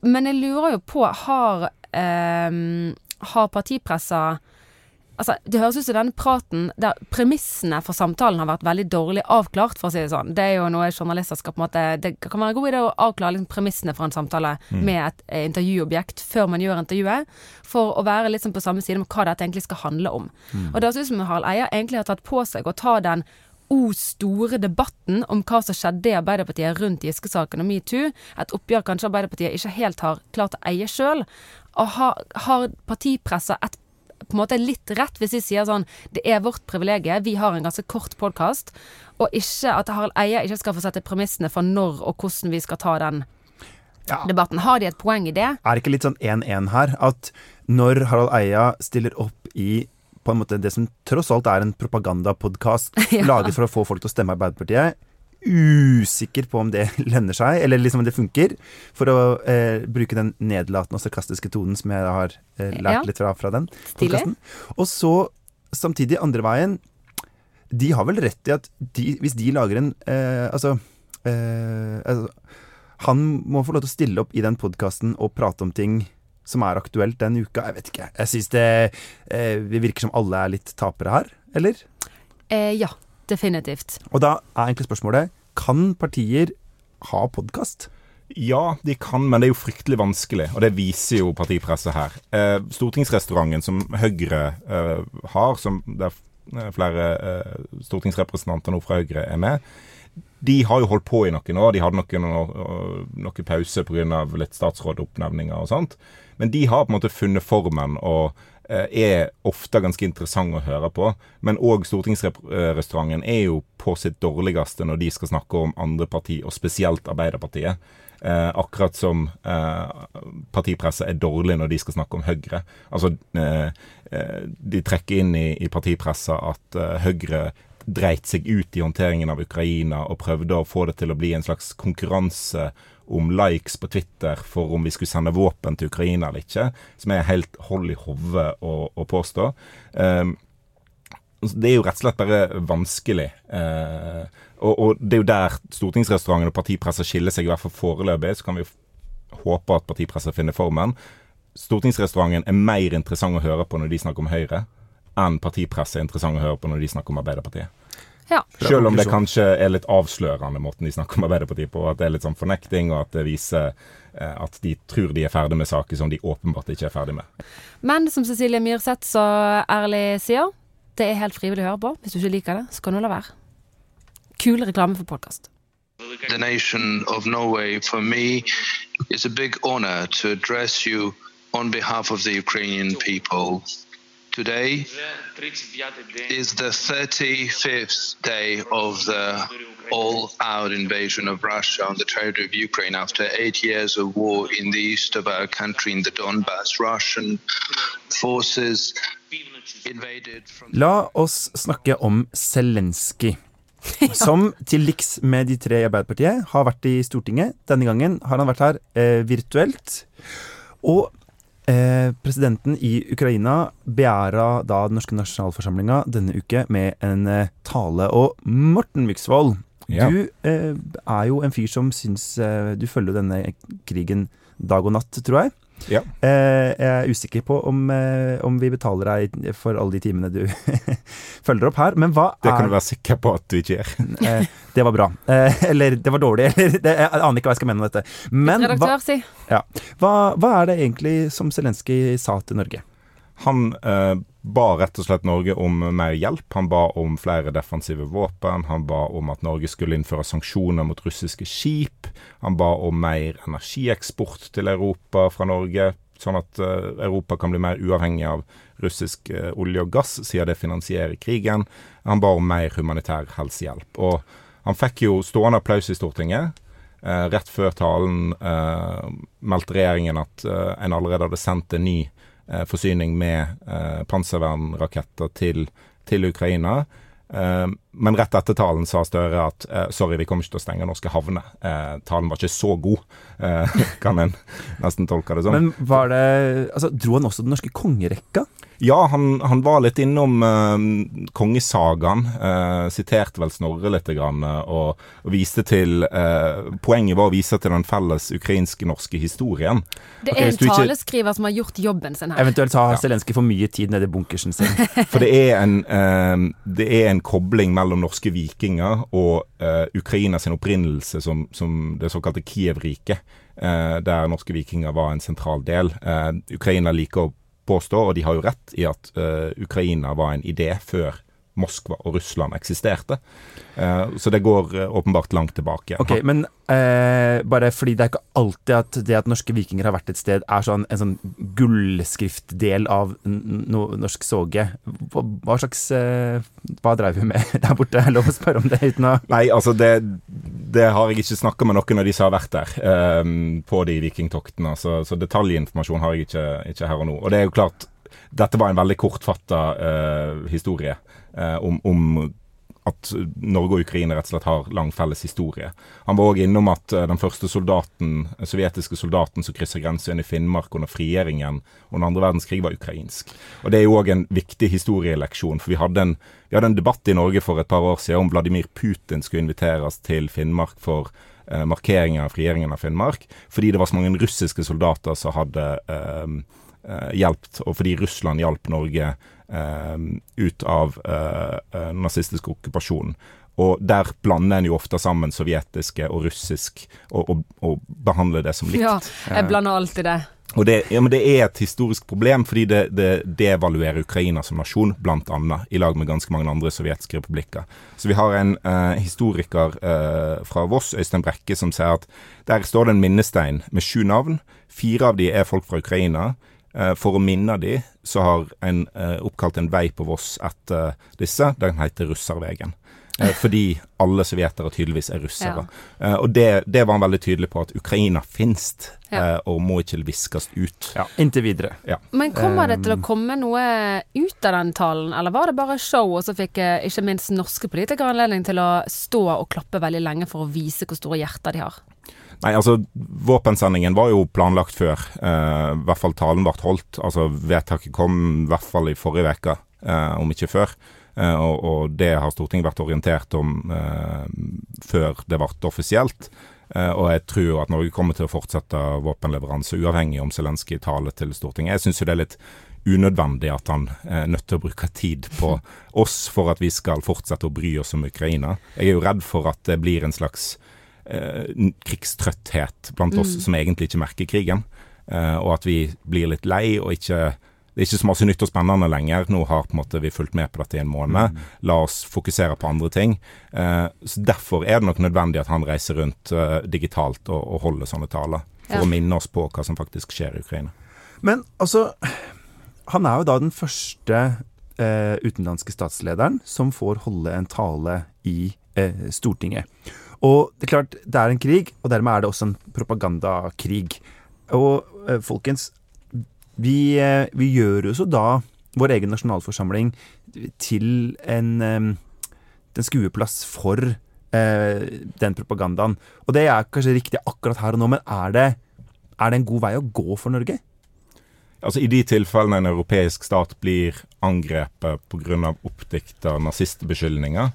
[0.03, 2.61] Men jeg lurer jo på, har, eh,
[3.35, 4.39] har partipressa
[5.19, 9.25] Altså, Det høres ut som denne praten der premissene for samtalen har vært veldig dårlig
[9.27, 10.31] avklart, for å si det sånn.
[10.35, 12.83] Det er jo noe journalister skal på en måte Det kan være en god idé
[12.85, 17.27] å avklare liksom premissene for en samtale med et eh, intervjuobjekt før man gjør intervjuet,
[17.67, 20.31] for å være sånn på samme side med hva dette egentlig skal handle om.
[20.73, 23.25] Og det høres ut som Harald Eia egentlig har tatt på seg å ta den
[23.71, 28.87] o store debatten om hva som skjedde i Arbeiderpartiet rundt Giske-saken og metoo, et oppgjør
[28.87, 31.25] kanskje Arbeiderpartiet ikke helt har klart å eie sjøl,
[31.79, 33.77] har, har partipressa et
[34.19, 37.55] på en måte litt rett hvis de sier sånn Det er vårt privilegium, vi har
[37.55, 38.73] en ganske kort podkast,
[39.23, 42.61] og ikke at Harald Eia ikke skal få sette premissene for når og hvordan vi
[42.65, 43.25] skal ta den
[44.09, 44.25] Ja.
[44.27, 44.59] debatten.
[44.65, 45.59] Har de et poeng i det?
[45.65, 46.97] Er det ikke litt sånn 1-1 her?
[46.99, 47.31] At
[47.69, 49.87] når Harald Eia stiller opp i
[50.29, 53.25] på en måte det som tross alt er en propagandapodkast Ja.
[53.27, 54.99] laget for å få folk til å stemme Arbeiderpartiet,
[55.49, 58.55] usikker på om det lønner seg, eller liksom om det funker,
[58.97, 59.17] for å
[59.49, 63.05] eh, bruke den nedlatende og sarkastiske tonen som jeg har eh, lært Ja.
[63.07, 63.69] litt fra, fra den
[64.01, 64.37] podkasten.
[64.77, 65.13] Og så
[65.77, 66.79] samtidig andre veien
[67.71, 70.71] De har vel rett i at de, hvis de lager en eh, Altså,
[71.29, 72.31] eh, altså
[73.05, 75.99] Han må få lov til å stille opp i den podkasten og prate om ting
[76.49, 77.67] som er aktuelt den uka.
[77.69, 78.09] Jeg vet ikke.
[78.17, 78.69] Jeg syns det,
[79.31, 81.77] eh, det virker som alle er litt tapere her, eller?
[82.49, 82.89] Eh, ja,
[83.29, 83.99] definitivt.
[84.13, 86.53] Og da er egentlig spørsmålet Kan partier
[87.11, 87.89] ha podkast?
[88.37, 92.17] Ja, de kan, men det er jo fryktelig vanskelig, og det viser jo partipresset her.
[92.37, 96.13] Eh, stortingsrestauranten som Høyre eh, har, som der
[96.53, 97.55] eh, flere eh,
[97.89, 99.65] stortingsrepresentanter nå fra Høyre er med,
[100.39, 101.73] de har jo holdt på i noen år.
[101.75, 102.53] De hadde noen,
[103.19, 104.23] noen pause pga.
[104.39, 105.99] litt statsrådoppnevninger og sånt.
[106.39, 108.37] Men de har på en måte funnet formen og
[108.71, 111.13] eh, er ofte ganske interessant å høre på.
[111.41, 116.41] Men òg Stortingsrestauranten er jo på sitt dårligste når de skal snakke om andre parti,
[116.45, 117.83] og spesielt Arbeiderpartiet.
[118.21, 119.91] Eh, akkurat som eh,
[120.51, 122.65] partipresset er dårlig når de skal snakke om Høyre.
[122.91, 123.71] Altså, eh,
[124.11, 127.45] eh de trekker inn i, i partipresset at eh, Høyre
[127.89, 131.33] dreit seg ut i håndteringen av Ukraina og prøvde å få det til å bli
[131.37, 132.69] en slags konkurranse
[133.09, 136.69] om likes på Twitter for om vi skulle sende våpen til Ukraina eller ikke,
[137.01, 139.49] som er helt hold i hodet å, å, påstå.
[139.95, 140.35] Um,
[141.41, 143.31] det er jo rett og slett bare vanskelig.
[143.49, 144.27] Uh,
[144.59, 148.35] og, og, det er jo der stortingsrestauranten og partipresset skiller seg, i hvert fall foreløpig.
[148.37, 148.67] Så kan vi
[149.47, 150.97] håpe at partipresset finner formen.
[151.59, 154.67] Stortingsrestauranten er mer interessant å høre på når de snakker om Høyre,
[155.19, 157.75] enn partipress er interessant å høre på når de snakker om Arbeiderpartiet.
[158.29, 158.43] Ja.
[158.61, 161.87] Selv om det kanskje er litt avslørende måten de snakker om Arbeiderpartiet på.
[161.89, 165.25] At det er litt sånn fornekting, og at det viser eh, at de tror de
[165.25, 167.47] er ferdig med saker som de åpenbart ikke er ferdig med.
[167.81, 169.25] Men som Cecilie Myrseth så
[169.65, 170.53] ærlig sier,
[171.01, 171.95] det er helt frivillig å høre på.
[172.03, 173.33] Hvis du ikke liker det, så kan du la være.
[174.39, 175.49] Kul reklame for podkast.
[176.29, 178.45] The nation of Norway, for me,
[179.11, 181.15] is a big honor to address you
[181.55, 183.63] on behalf of the Ukrainian people.
[184.39, 184.87] Today
[186.31, 189.27] is the 35th day of the
[189.91, 194.71] all-out invasion of Russia on the territory of Ukraine after eight years of war in
[194.71, 196.79] the east of our country, in the Donbass.
[196.79, 197.41] Russian
[198.21, 198.95] forces
[199.85, 200.71] invaded from...
[200.73, 203.35] La oss snakke om Zelenskyj.
[204.25, 207.59] Som til liks med de tre i Arbeiderpartiet har vært i Stortinget.
[207.67, 210.05] Denne gangen har han vært her eh, virtuelt.
[210.87, 211.11] Og
[212.25, 218.09] presidenten i Ukraina begjæra da den norske nasjonalforsamlinga denne uke med en eh, tale.
[218.15, 219.57] Og Morten Myksvold,
[219.89, 220.11] ja.
[220.11, 223.41] du eh, er jo en fyr som syns eh, Du følger denne
[223.89, 225.55] krigen dag og natt, tror jeg.
[225.89, 226.03] Ja.
[226.21, 230.31] Eh, jeg er usikker på om, eh, om, vi betaler deg for alle de timene
[230.33, 230.43] du
[231.47, 233.79] følger opp her, men hva er Det kan du være sikker på at du ikke
[233.79, 233.93] gjør.
[234.29, 235.09] Eh, det var bra.
[235.69, 238.05] eller det var dårlig, eller det, Jeg aner ikke hva jeg skal mene om dette.
[238.31, 239.19] Men Redaktør, si.
[239.51, 239.63] Ja.
[240.03, 242.83] Hva, hva, er det egentlig som Zelenskyj sa til Norge?
[243.47, 244.17] Han eh,
[244.49, 246.47] ba rett og slett Norge om mer hjelp.
[246.57, 248.65] Han ba om flere defensive våpen.
[248.65, 252.09] Han ba om at Norge skulle innføre sanksjoner mot russiske skip.
[252.41, 257.61] Han ba om mer energieksport til Europa fra Norge, sånn at eh, Europa kan bli
[257.63, 258.47] mer uavhengig av
[258.83, 261.67] russisk eh, olje og gass, siden det finansierer krigen.
[262.09, 264.01] Han ba om mer humanitær helsehjelp.
[264.01, 264.23] Og
[264.65, 266.57] han fikk jo stående applaus i Stortinget.
[267.05, 268.33] Eh, rett før talen
[269.39, 272.01] meldte regjeringen at en allerede hadde sendt en ny
[272.69, 275.69] forsyning med eh, panservernraketter til,
[276.09, 276.83] til Ukraina.
[277.29, 280.87] Uh, men rett etter talen sa Støre at sorry, vi kommer ikke til å stenge
[280.89, 281.51] norske havner.
[282.09, 283.03] Talen var ikke så god,
[284.05, 284.33] kan en
[284.81, 285.59] nesten tolke det sånn.
[285.59, 286.23] Men var det,
[286.73, 288.47] altså, Dro han også den norske kongerekka?
[288.81, 290.79] Ja, han, han, var litt innom eh,
[291.33, 292.29] kongesagaen.
[292.43, 297.33] Eh, siterte vel Snorre litt grann, uh, og, og, viste til eh, Poenget var å
[297.35, 299.83] vise til den felles ukrainske-norske historien.
[300.23, 302.43] Det er okay, en taleskriver ikke, som har gjort jobben sin her.
[302.45, 303.01] Eventuelt har ja.
[303.03, 304.71] Zelenskyj for mye tid nede i bunkersen sin.
[305.11, 309.47] for det er, en, det er en kobling mellom norske vikinger og
[309.99, 313.27] Ukraina sin opprinnelse som, som det såkalte Kiev-riket.
[313.59, 315.91] der norske vikinger var en sentral del.
[316.55, 317.33] Ukraina liker å
[317.69, 321.21] påstå, og de har jo rett i at uh, Ukraina var en idé før
[321.59, 323.19] Moskva og Russland eksisterte.
[323.79, 325.99] Uh, så det går uh, åpenbart langt tilbake.
[326.03, 329.95] Ok, Men eh, bare fordi det er ikke alltid at det at norske vikinger har
[329.95, 331.15] vært et sted, er sånn, en sånn
[331.59, 334.67] gullskriftdel av no norsk soge.
[335.13, 335.87] Hva, hva slags
[336.83, 338.03] Hva drev vi med der borte?
[338.03, 339.93] Er lov å spørre om det uten å Nei, altså det,
[340.73, 343.31] det har jeg ikke snakka med noen av de som har vært der eh,
[343.69, 344.75] på de vikingtoktene.
[344.79, 347.17] Så, så detaljinformasjon har jeg ikke, ikke, her og nå.
[347.23, 347.89] Og det er jo klart,
[348.29, 349.63] dette var en veldig kortfatta
[350.53, 352.33] historie eh, om, om
[352.89, 355.71] at Norge og Ukraina rett og slett har lang felles historie.
[356.09, 360.27] Han var òg innom at uh, den første soldaten, sovjetiske soldaten som krysser grensen i
[360.27, 361.61] Finnmark under frigjøringen
[361.93, 363.33] under andre verdenskrig, var ukrainsk.
[363.65, 365.61] Og Det er jo òg en viktig historieleksjon.
[365.61, 366.17] for vi hadde, en,
[366.49, 369.45] vi hadde, en, debatt i Norge for et par år siden om Vladimir Putin skulle
[369.45, 371.11] inviteres til Finnmark for
[371.51, 375.67] eh, markeringen av frigjøringen av Finnmark, fordi det var så mange russiske soldater som hadde
[375.89, 376.39] eh,
[377.19, 383.15] hjulpet, og fordi Russland hjalp Norge Eh, ut av eh, eh, nazistisk okkupasjon.
[383.59, 388.55] Og der blander en jo ofte sammen sovjetiske og russisk, og, og, og behandler det
[388.55, 388.85] som likt.
[388.85, 388.99] Ja,
[389.33, 390.19] jeg blander alltid det.
[390.57, 394.57] Og det, ja, men det er et historisk problem, fordi det, det devaluerer Ukraina som
[394.63, 397.67] nasjon, annet, i lag med ganske mange andre sovjetiske republikker.
[397.97, 402.09] Så vi har en eh, historiker eh, fra Voss, Øystein Brekke, som sier at
[402.49, 404.41] der står det en minnestein med sju navn.
[404.73, 406.33] Fire av de er folk fra Ukraina.
[406.75, 410.95] Eh, for å minne de, så har en eh, oppkalt en vei på Voss etter
[411.21, 411.55] disse.
[411.59, 412.75] Den heter Russervegen.
[413.19, 415.65] Eh, fordi alle sovjetere tydeligvis er russere.
[415.99, 418.69] Eh, og det, det var han veldig tydelig på, at Ukraina finnes
[419.11, 419.23] Ja.
[419.23, 420.91] eh, og må ikke viskes ut.
[420.95, 421.73] Ja, inntil videre.
[422.13, 423.65] Men kommer det til å komme noe
[424.15, 427.33] ut av den talen, eller var det bare show, og så fikk eh, ikke minst
[427.33, 431.23] norske politikere anledning til å stå og klappe veldig lenge for å vise hvor store
[431.25, 431.81] hjerter de har?
[432.45, 435.01] Nei, altså, våpensendingen var jo planlagt før.
[435.19, 437.01] Eh, I hvert fall talen ble holdt.
[437.03, 440.77] Altså, vedtaket kom i hvert fall i forrige uke, eh, om ikke før.
[441.19, 444.29] Eh, og, og det har Stortinget vært orientert om eh,
[444.87, 446.31] før det ble offisielt.
[446.77, 450.79] Eh, og jeg tror jo at Norge kommer til å fortsette våpenleveranse, uavhengig om Zelenskyj
[450.85, 451.79] taler til Stortinget.
[451.79, 452.39] Jeg syns jo det er litt
[452.89, 455.57] unødvendig at han er nødt til å bruke tid på
[455.99, 458.57] oss for at vi skal fortsette å bry oss om Ukraina.
[458.77, 460.77] Jeg er jo redd for at det blir en slags eh,
[461.85, 464.65] krigstrøtthet blant oss som egentlig ikke merker krigen.
[465.09, 467.37] Eh, og at vi blir litt lei og ikke
[467.79, 469.29] Det er ikke så masse nytt og spennende lenger.
[469.31, 471.37] Nå har måte vi fulgt med på dette i en måned.
[471.63, 473.13] La oss fokusere på andre ting.
[473.53, 477.61] Eh, så Derfor er det nok nødvendig at han reiser rundt eh, digitalt og, og
[477.63, 478.43] holder sånne taler.
[478.67, 478.83] For Ja.
[478.83, 480.71] å minne oss på hva som faktisk skjer i Ukraina.
[481.23, 481.93] Men altså
[482.89, 484.19] Han er jo da den første
[484.79, 489.67] eh, utenlandske statslederen som får holde en tale i eh, Stortinget.
[490.25, 494.01] Og det er klart, det er en krig, og dermed er det også en propagandakrig.
[494.57, 495.71] Og eh, folkens,
[496.59, 498.41] vi, eh, vi gjør jo så da
[498.79, 499.93] vår egen nasjonalforsamling
[500.61, 501.89] til en, eh,
[502.79, 504.87] en skueplass for eh,
[505.23, 505.97] den propagandaen.
[506.27, 508.49] Og det er kanskje riktig akkurat her og nå, men er det,
[509.19, 510.59] er det en god vei å gå for Norge?
[511.59, 515.55] Altså I de tilfellene en europeisk stat blir angrepet pga.
[515.67, 517.51] oppdikta nazistbeskyldninger,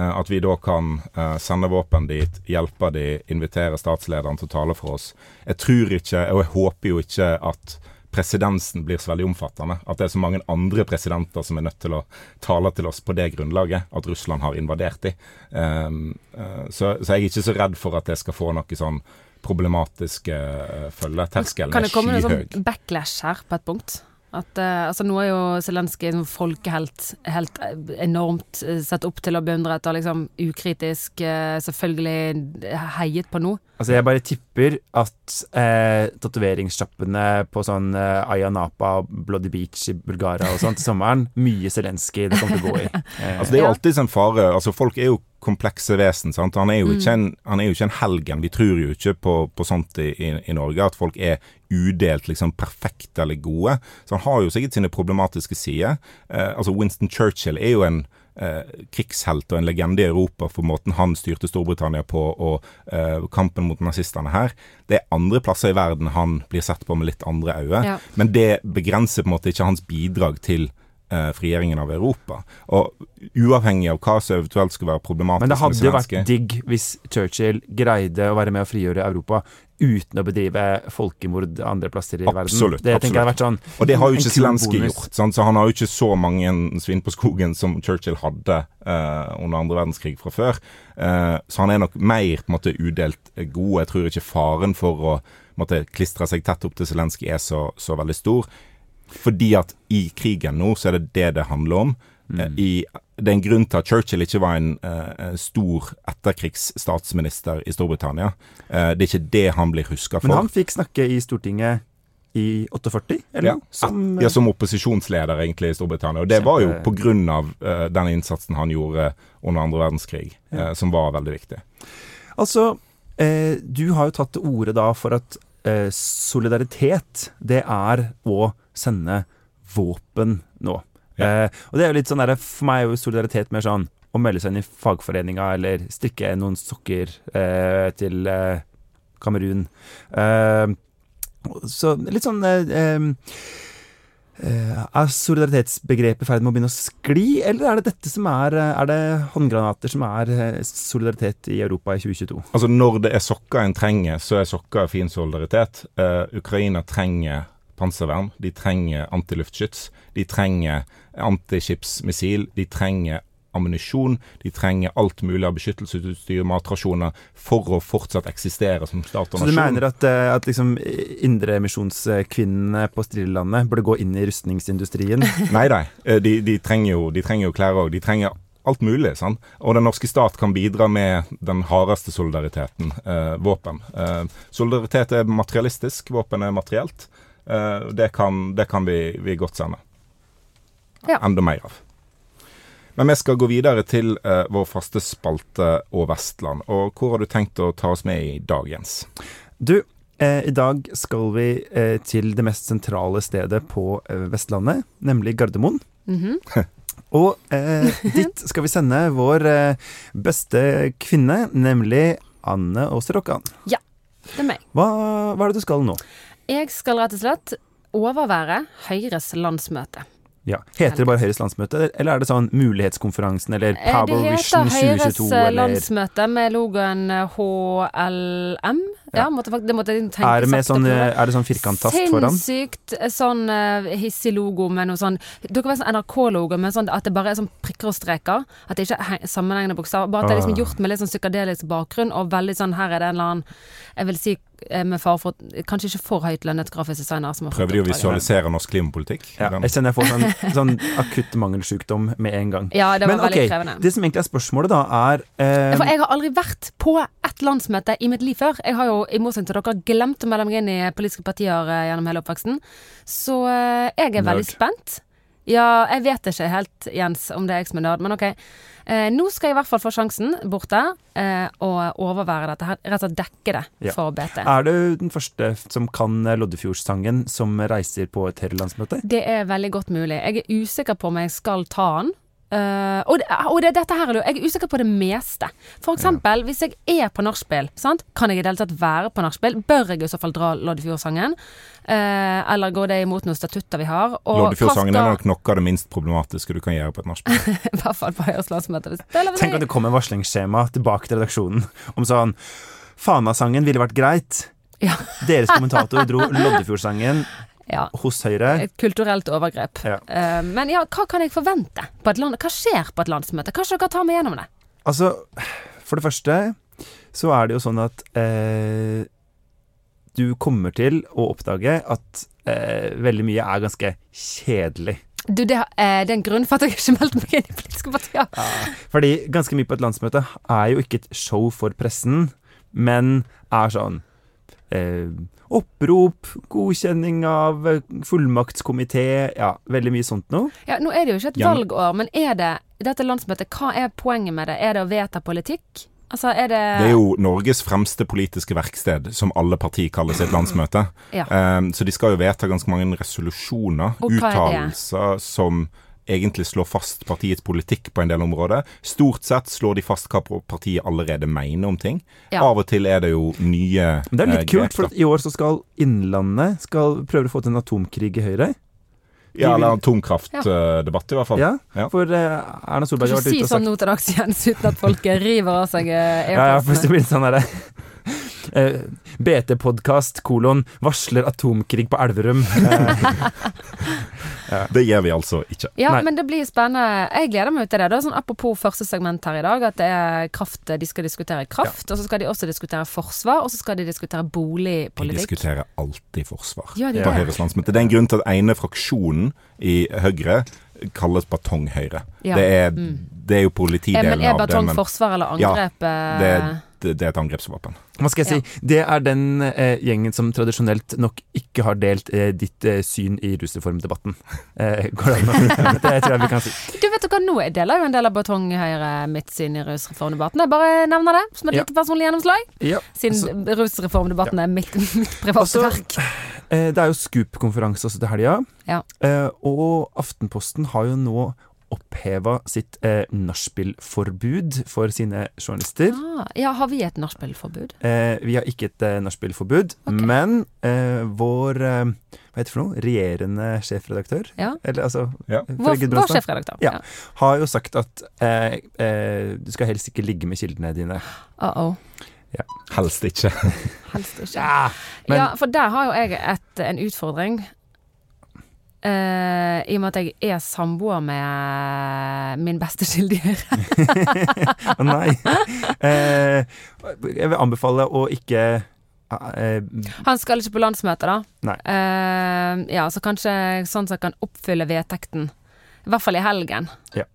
[0.00, 4.76] at vi da kan eh, sende våpen dit, hjelpe de, invitere statslederen til å tale
[4.78, 5.12] for oss.
[5.44, 7.76] Jeg tror ikke, og jeg håper jo ikke at
[8.12, 9.78] presedensen blir så veldig omfattende.
[9.88, 12.02] At det er så mange andre presidenter som er nødt til å
[12.44, 15.14] tale til oss på det grunnlaget, at Russland har invadert de.
[15.50, 18.78] Um, eh, så, så jeg er ikke så redd for at det skal få noe
[18.78, 19.00] sånn
[19.42, 21.24] problematiske uh, følge.
[21.34, 23.96] Terskelen Kan er det komme noe sånn backlash her på et punkt?
[24.32, 29.20] At, uh, altså Nå er jo Zelenskyj en folkehelt helt eh, enormt eh, sett opp
[29.20, 32.64] til å beundret og liksom ukritisk uh, selvfølgelig
[32.96, 33.58] heiet på nå.
[33.76, 39.96] Altså Jeg bare tipper at uh, tatoveringssjappene på sånn uh, Ayia Napa, Bloody Beach i
[39.98, 42.88] Bulgaria og sånn til sommeren, mye Zelenskyj det kommer til å gå i.
[43.36, 44.48] Altså Det er jo alltid en fare.
[44.54, 46.32] Altså Folk er jo komplekse vesen.
[46.32, 46.56] sant?
[46.58, 48.44] Han er jo ikke en, han er jo ikke en helgen.
[48.44, 52.28] Vi tror jo ikke på, på sånt i, i, i Norge, at folk er udelt
[52.28, 53.78] liksom perfekte eller gode.
[54.04, 55.96] Så han har jo sikkert sine problematiske sider.
[56.28, 58.04] Eh, altså Winston Churchill er jo en
[58.36, 58.62] eh,
[58.94, 63.68] krigshelt og en legende i Europa for måten han styrte Storbritannia på, og eh, kampen
[63.70, 64.54] mot nazistene her.
[64.86, 67.82] Det er andre plasser i verden han blir sett på med litt andre øyne.
[67.94, 67.98] Ja.
[68.20, 70.70] Men det begrenser på en måte ikke hans bidrag til
[71.36, 72.38] frigjøringen av Europa.
[72.72, 76.56] Og uavhengig av hva som eventuelt skulle være problematisk Men det hadde jo vært digg
[76.68, 79.42] hvis Churchill greide å være med å frigjøre Europa
[79.82, 82.86] uten å bedrive folkemord andre plasser i Absolutt, verden.
[82.86, 85.10] Det tenker jeg vært sånn Og det har jo ikke Zelenskyj gjort.
[85.16, 85.36] Sant?
[85.36, 89.58] Så han har jo ikke så mange svin på skogen som Churchill hadde uh, under
[89.58, 90.60] andre verdenskrig fra før.
[90.96, 93.72] Uh, så han er nok mer på en måte udelt god.
[93.82, 95.16] Jeg tror ikke faren for å
[95.60, 98.48] måtte, klistre seg tett opp til Zelenskyj er så, så veldig stor.
[99.12, 101.94] Fordi at i krigen nå, så er det det det handler om.
[102.32, 102.40] Mm.
[102.40, 102.70] Eh, I,
[103.20, 108.32] det er en grunn til at Churchill ikke var en uh, stor etterkrigsstatsminister i Storbritannia.
[108.68, 110.30] Uh, det er ikke det han blir huska for.
[110.30, 111.84] Men han fikk snakke i Stortinget
[112.32, 113.48] i 48, eller?
[113.48, 116.22] Ja, Som, ja, som opposisjonsleder egentlig i Storbritannia.
[116.22, 116.80] Og det var jo pga.
[116.84, 121.34] på grunn av eh, den innsatsen han gjorde under andre verdenskrig, eh, som var veldig
[121.34, 121.60] viktig.
[122.40, 122.78] Altså,
[123.20, 125.36] eh, du har jo tatt til orde da for at
[125.68, 129.22] eh, solidaritet, det er å sende
[129.74, 130.78] våpen nå.
[131.20, 131.44] Ja.
[131.44, 133.88] Eh, og det er jo litt sånn der, For meg er jo solidaritet mer sånn
[134.12, 138.64] å melde seg inn i fagforeninga eller strikke noen sokker eh, til eh,
[139.22, 139.66] Kamerun.
[140.12, 140.74] Eh,
[141.66, 142.98] så litt sånn eh,
[144.42, 148.28] eh, Er solidaritetsbegrepet i ferd med å begynne å skli, eller er det dette som
[148.30, 149.00] er Er det
[149.34, 150.30] håndgranater som er
[150.68, 152.44] solidaritet i Europa i 2022?
[152.52, 155.86] Altså Når det er sokker en trenger, så er sokker fin solidaritet.
[155.96, 157.48] Eh, Ukraina trenger
[157.82, 160.86] panservern, de trenger antiluftskyts, de trenger
[161.18, 163.20] antiskipsmissil, de trenger
[163.52, 169.42] ammunisjon, de trenger alt mulig av beskyttelsesutstyr, matrasjoner, for å fortsatt eksistere som stat og
[169.42, 169.42] nasjon.
[169.44, 170.70] Så du mener at, eh, at liksom
[171.28, 175.20] indremisjonskvinnene på Stridelandet burde gå inn i rustningsindustrien?
[175.56, 175.84] Nei, nei.
[176.04, 177.92] Eh, De, de, trenger jo, de trenger jo klær òg.
[177.92, 178.32] De trenger
[178.64, 179.16] alt mulig.
[179.18, 179.40] sant?
[179.60, 182.92] Og den norske stat kan bidra med den hardeste solidariteten.
[183.04, 183.82] Eh, våpen.
[183.92, 187.08] Eh, solidaritet er materialistisk, våpen er materielt.
[187.46, 189.78] Eh, det, kan, det kan vi, vi godt sende.
[191.06, 191.18] Ja.
[191.22, 191.72] Enda mer av.
[192.94, 196.64] Men vi skal gå videre til eh, vår faste spalte og Vestland.
[196.68, 199.06] Og hvor har du tenkt å ta oss med i dag, Jens?
[199.58, 199.78] Du,
[200.20, 205.38] eh, i dag skal vi eh, til det mest sentrale stedet på eh, Vestlandet, nemlig
[205.40, 205.80] Gardermoen.
[206.10, 206.38] Mhm.
[207.12, 212.16] Og eh, dit skal vi sende vår eh, beste kvinne, nemlig
[212.48, 213.44] Anne Åse Rokkan.
[214.22, 214.62] Det er meg.
[214.76, 214.86] Hva,
[215.34, 215.96] hva er det du skal nå?
[216.48, 217.54] Jeg skal rett og slett
[217.94, 220.04] overvære Høyres landsmøte.
[220.44, 220.58] Ja.
[220.74, 224.72] Heter det bare Høyres landsmøte, eller er det sånn Mulighetskonferansen eller Power Vision 2022?
[224.72, 228.80] Det heter Høyres 2022 eh, landsmøte med logoen eh, HLM.
[229.12, 229.30] Ja, Ja.
[229.30, 232.30] måtte, det måtte jeg tenke er det, med sånn, eh, er det sånn firkanttast foran?
[232.32, 236.88] Sinnssykt eh, sånn eh, hissig logo med noe sånn Dere vet sånn NRK-logo med sånn
[236.90, 238.42] at det bare er sånn prikker og streker?
[238.68, 240.10] At det ikke er he- sammenhengende bokstaver.
[240.10, 240.62] Bare at det er liksom Ah.
[240.64, 243.44] gjort med litt sånn psykadelisk bakgrunn, og veldig sånn Her er det en eller annen
[243.96, 244.38] Jeg vil si eh,
[244.88, 245.36] med fare for
[245.68, 249.26] Kanskje ikke for høytlønnet grafisk designer som har Prøver de å visualisere norsk klimapolitikk?
[249.38, 250.72] Ja, jeg kjenner jeg får sånn, sånn
[251.02, 252.70] akutt mangelsjukdom med en gang.
[252.76, 253.76] Ja, det var Men veldig okay, krevende.
[253.82, 257.44] det som egentlig er spørsmålet da, er eh, For jeg har aldri vært på et
[257.46, 258.58] landsmøte i mitt liv før.
[258.64, 261.70] Jeg har jo, i motsetning til dere, glemt å melde meg inn i politiske partier
[261.70, 262.60] eh, gjennom hele oppveksten.
[263.08, 264.52] Så eh, jeg er veldig Nerd.
[264.54, 265.00] spent.
[265.50, 268.22] Ja, jeg vet ikke helt, Jens, om det er jeg som er nerd, men ok.
[268.86, 270.78] Eh, nå skal jeg i hvert fall få sjansen borte
[271.18, 272.78] eh, og overvære dette her.
[272.82, 273.92] Rett og slett dekke det Ja.
[273.94, 274.38] for BT.
[274.42, 279.00] Er du den første som kan Loddefjordsangen som reiser på et Høyre-landsmøte?
[279.02, 280.18] Det er veldig godt mulig.
[280.22, 282.12] Jeg er usikker på om jeg skal ta den.
[282.52, 285.48] Eh, og det, og det, dette her er Jeg er usikker på det meste.
[285.80, 289.24] For eksempel, hvis jeg er på nachspiel, kan jeg i det hele tatt være på
[289.24, 289.56] nachspiel?
[289.64, 291.36] Bør jeg i så fall dra Loddefjordsangen?
[291.82, 294.18] Uh, eller går det imot noen statutter vi har?
[294.28, 297.56] Loddefjordsangen er nok noe av det minst problematiske du kan gjøre på et nachspiel.
[297.72, 298.98] I hvert fall på Høyres landsmøte.
[299.40, 301.64] Tenk at det kom en varslingsskjema tilbake til redaksjonen
[301.96, 302.36] om sånn
[303.02, 304.44] Fana-sangen ville vært greit.
[304.82, 304.94] Ja.
[305.26, 307.24] Deres kommentator dro Loddefjordsangen
[307.70, 307.86] ja.
[308.02, 308.54] hos Høyre.
[308.66, 309.82] Et kulturelt overgrep.
[309.86, 309.98] Ja.
[310.06, 312.38] Eh, men ja, hva kan jeg forvente land?
[312.40, 313.54] Hva skjer på et landsmøte?
[313.54, 314.48] Hva skal dere ta med gjennom det?
[314.88, 315.12] Altså,
[315.86, 316.38] for det første
[317.12, 319.04] så er det jo sånn at eh,
[320.16, 324.98] du kommer til å oppdage at eh, veldig mye er ganske kjedelig.
[325.28, 327.92] Du, det, eh, er en grunn for at jeg ikke meldte meg inn i politiske
[327.94, 328.30] partier.
[328.92, 332.30] Fordi ganske mye på et landsmøte er jo ikke et show for pressen,
[332.72, 333.22] men
[333.52, 334.00] er sånn
[334.74, 335.12] eh,
[335.58, 340.50] opprop, godkjenning av eh, fullmaktskomité, ja, veldig mye sånt noe.
[340.68, 343.92] Ja, nå er det jo ikke et valgår, men er det dette landsmøtet, hva er
[343.94, 344.58] poenget med det?
[344.58, 345.86] Er det å vedta politikk?
[346.12, 350.32] Altså, er det Det er jo Norges fremste politiske verksted, som alle partier kaller sitt
[350.32, 350.84] landsmøte.
[351.16, 351.24] Ja.
[351.30, 355.66] Um, så de skal jo vedta ganske mange resolusjoner, er uttalelser, som
[356.06, 358.66] egentlig slår fast partiets politikk på en del områder.
[358.82, 362.02] Stort sett slår de fast hva partiet allerede mener om ting.
[362.32, 362.42] Ja.
[362.46, 364.98] Av og til er det jo nye Men det er eh, litt kult, for at
[364.98, 368.52] i år så skal Innlandet skal prøve å få til en atomkrig i Høyre.
[369.32, 371.40] Ja, eller atomkraftdebatt, atomkraftdebatt, i hvert fall.
[371.40, 371.86] Ja, Ja.
[371.88, 374.68] for uh, Erna Solberg har vært ute og sånn sagt nå til dags Jens uten
[374.68, 377.40] at folk river av seg eh, Ja, ja, for blir det sånn derre
[378.52, 378.82] eh,
[379.22, 382.44] BT-podkast kolon varsler atomkrig på Elverum.
[383.82, 384.11] Eh,
[384.72, 385.68] Det gjør vi altså ikke.
[385.80, 386.02] Ja, Nei.
[386.06, 387.08] men det blir spennende.
[387.12, 387.90] Jeg gleder meg til det.
[387.92, 391.46] da sånn Apropos første segment her i dag, at det er kraft De skal diskutere
[391.46, 395.16] kraft, og så skal de også diskutere forsvar, og så skal de diskutere boligpolitikk.
[395.16, 397.10] De diskuterer alltid forsvar Ja, de på.
[397.16, 397.72] Høyres landsmøte.
[397.72, 400.42] Det er en grunn til at ene fraksjonen i Høyre
[400.98, 402.02] kalles Batonghøyre.
[402.26, 402.34] Ja.
[402.36, 402.98] Det, er, Mm.
[403.26, 404.18] det er jo politidelen av det.
[404.18, 405.82] Men er batong forsvar eller angrep?
[405.82, 407.74] Ja, det, det, det er et angrepsvåpen.
[408.02, 408.58] Hva skal jeg si?
[408.66, 413.18] Det er den eh, gjengen som tradisjonelt nok ikke har delt eh, ditt eh, syn
[413.22, 414.14] i rusreformdebatten.
[414.58, 415.36] Eh, går det an å
[415.82, 416.52] Det tror jeg vi kan si.
[416.82, 420.42] Du vet dere nå, jeg deler jo en del av Batonghøyre mitt syn i rusreformdebatten.
[420.44, 421.62] Jeg bare nevner det som et Ja.
[421.64, 422.44] lite personlig gjennomslag.
[422.60, 425.96] Ja, Siden rusreformdebatten er mitt, mitt private Altså, verk.
[426.50, 428.38] eh, det er jo Scoop-konferanse også til helga.
[428.68, 428.82] Ja.
[429.04, 431.32] Eh, og Aftenposten har jo nå
[431.72, 435.92] oppheva sitt eh, nachspiel-forbud for sine journalister.
[435.96, 437.74] Ah, ja, har vi et nachspielforbud?
[437.80, 439.76] Eh, vi har ikke et eh, nachspielforbud.
[439.86, 440.08] Okay.
[440.12, 441.84] Men eh, vår eh,
[442.32, 442.82] Hva heter det for noe?
[442.84, 444.30] Regjerende sjefredaktør?
[444.40, 444.54] Ja.
[444.64, 445.42] Eller altså Ja.
[445.48, 446.60] Vår, vår sjefredaktør.
[446.64, 446.78] Ja.
[447.20, 451.00] har jo sagt at eh, eh, du skal helst ikke ligge med kildene dine.
[451.42, 451.74] Uh -oh.
[452.72, 453.30] Helst ikke.
[453.92, 454.40] Helst ikke.
[454.40, 454.70] Ja,
[455.08, 457.42] men ja, for der har jo jeg et, en utfordring.
[458.82, 463.38] Eh, I og med at jeg er samboer med min beste kilddyr.
[464.90, 465.12] Nei.
[465.82, 466.42] Uh,
[467.06, 469.62] jeg vil anbefale å ikke uh,
[470.06, 471.20] Han skal ikke på landsmøte, da.
[471.46, 471.58] Nei.
[472.74, 473.32] Ja, så kanskje
[473.70, 475.30] sånn som kan oppfylle vedtekten.
[475.82, 476.70] I hvert fall i helgen.
[476.94, 477.06] Ja.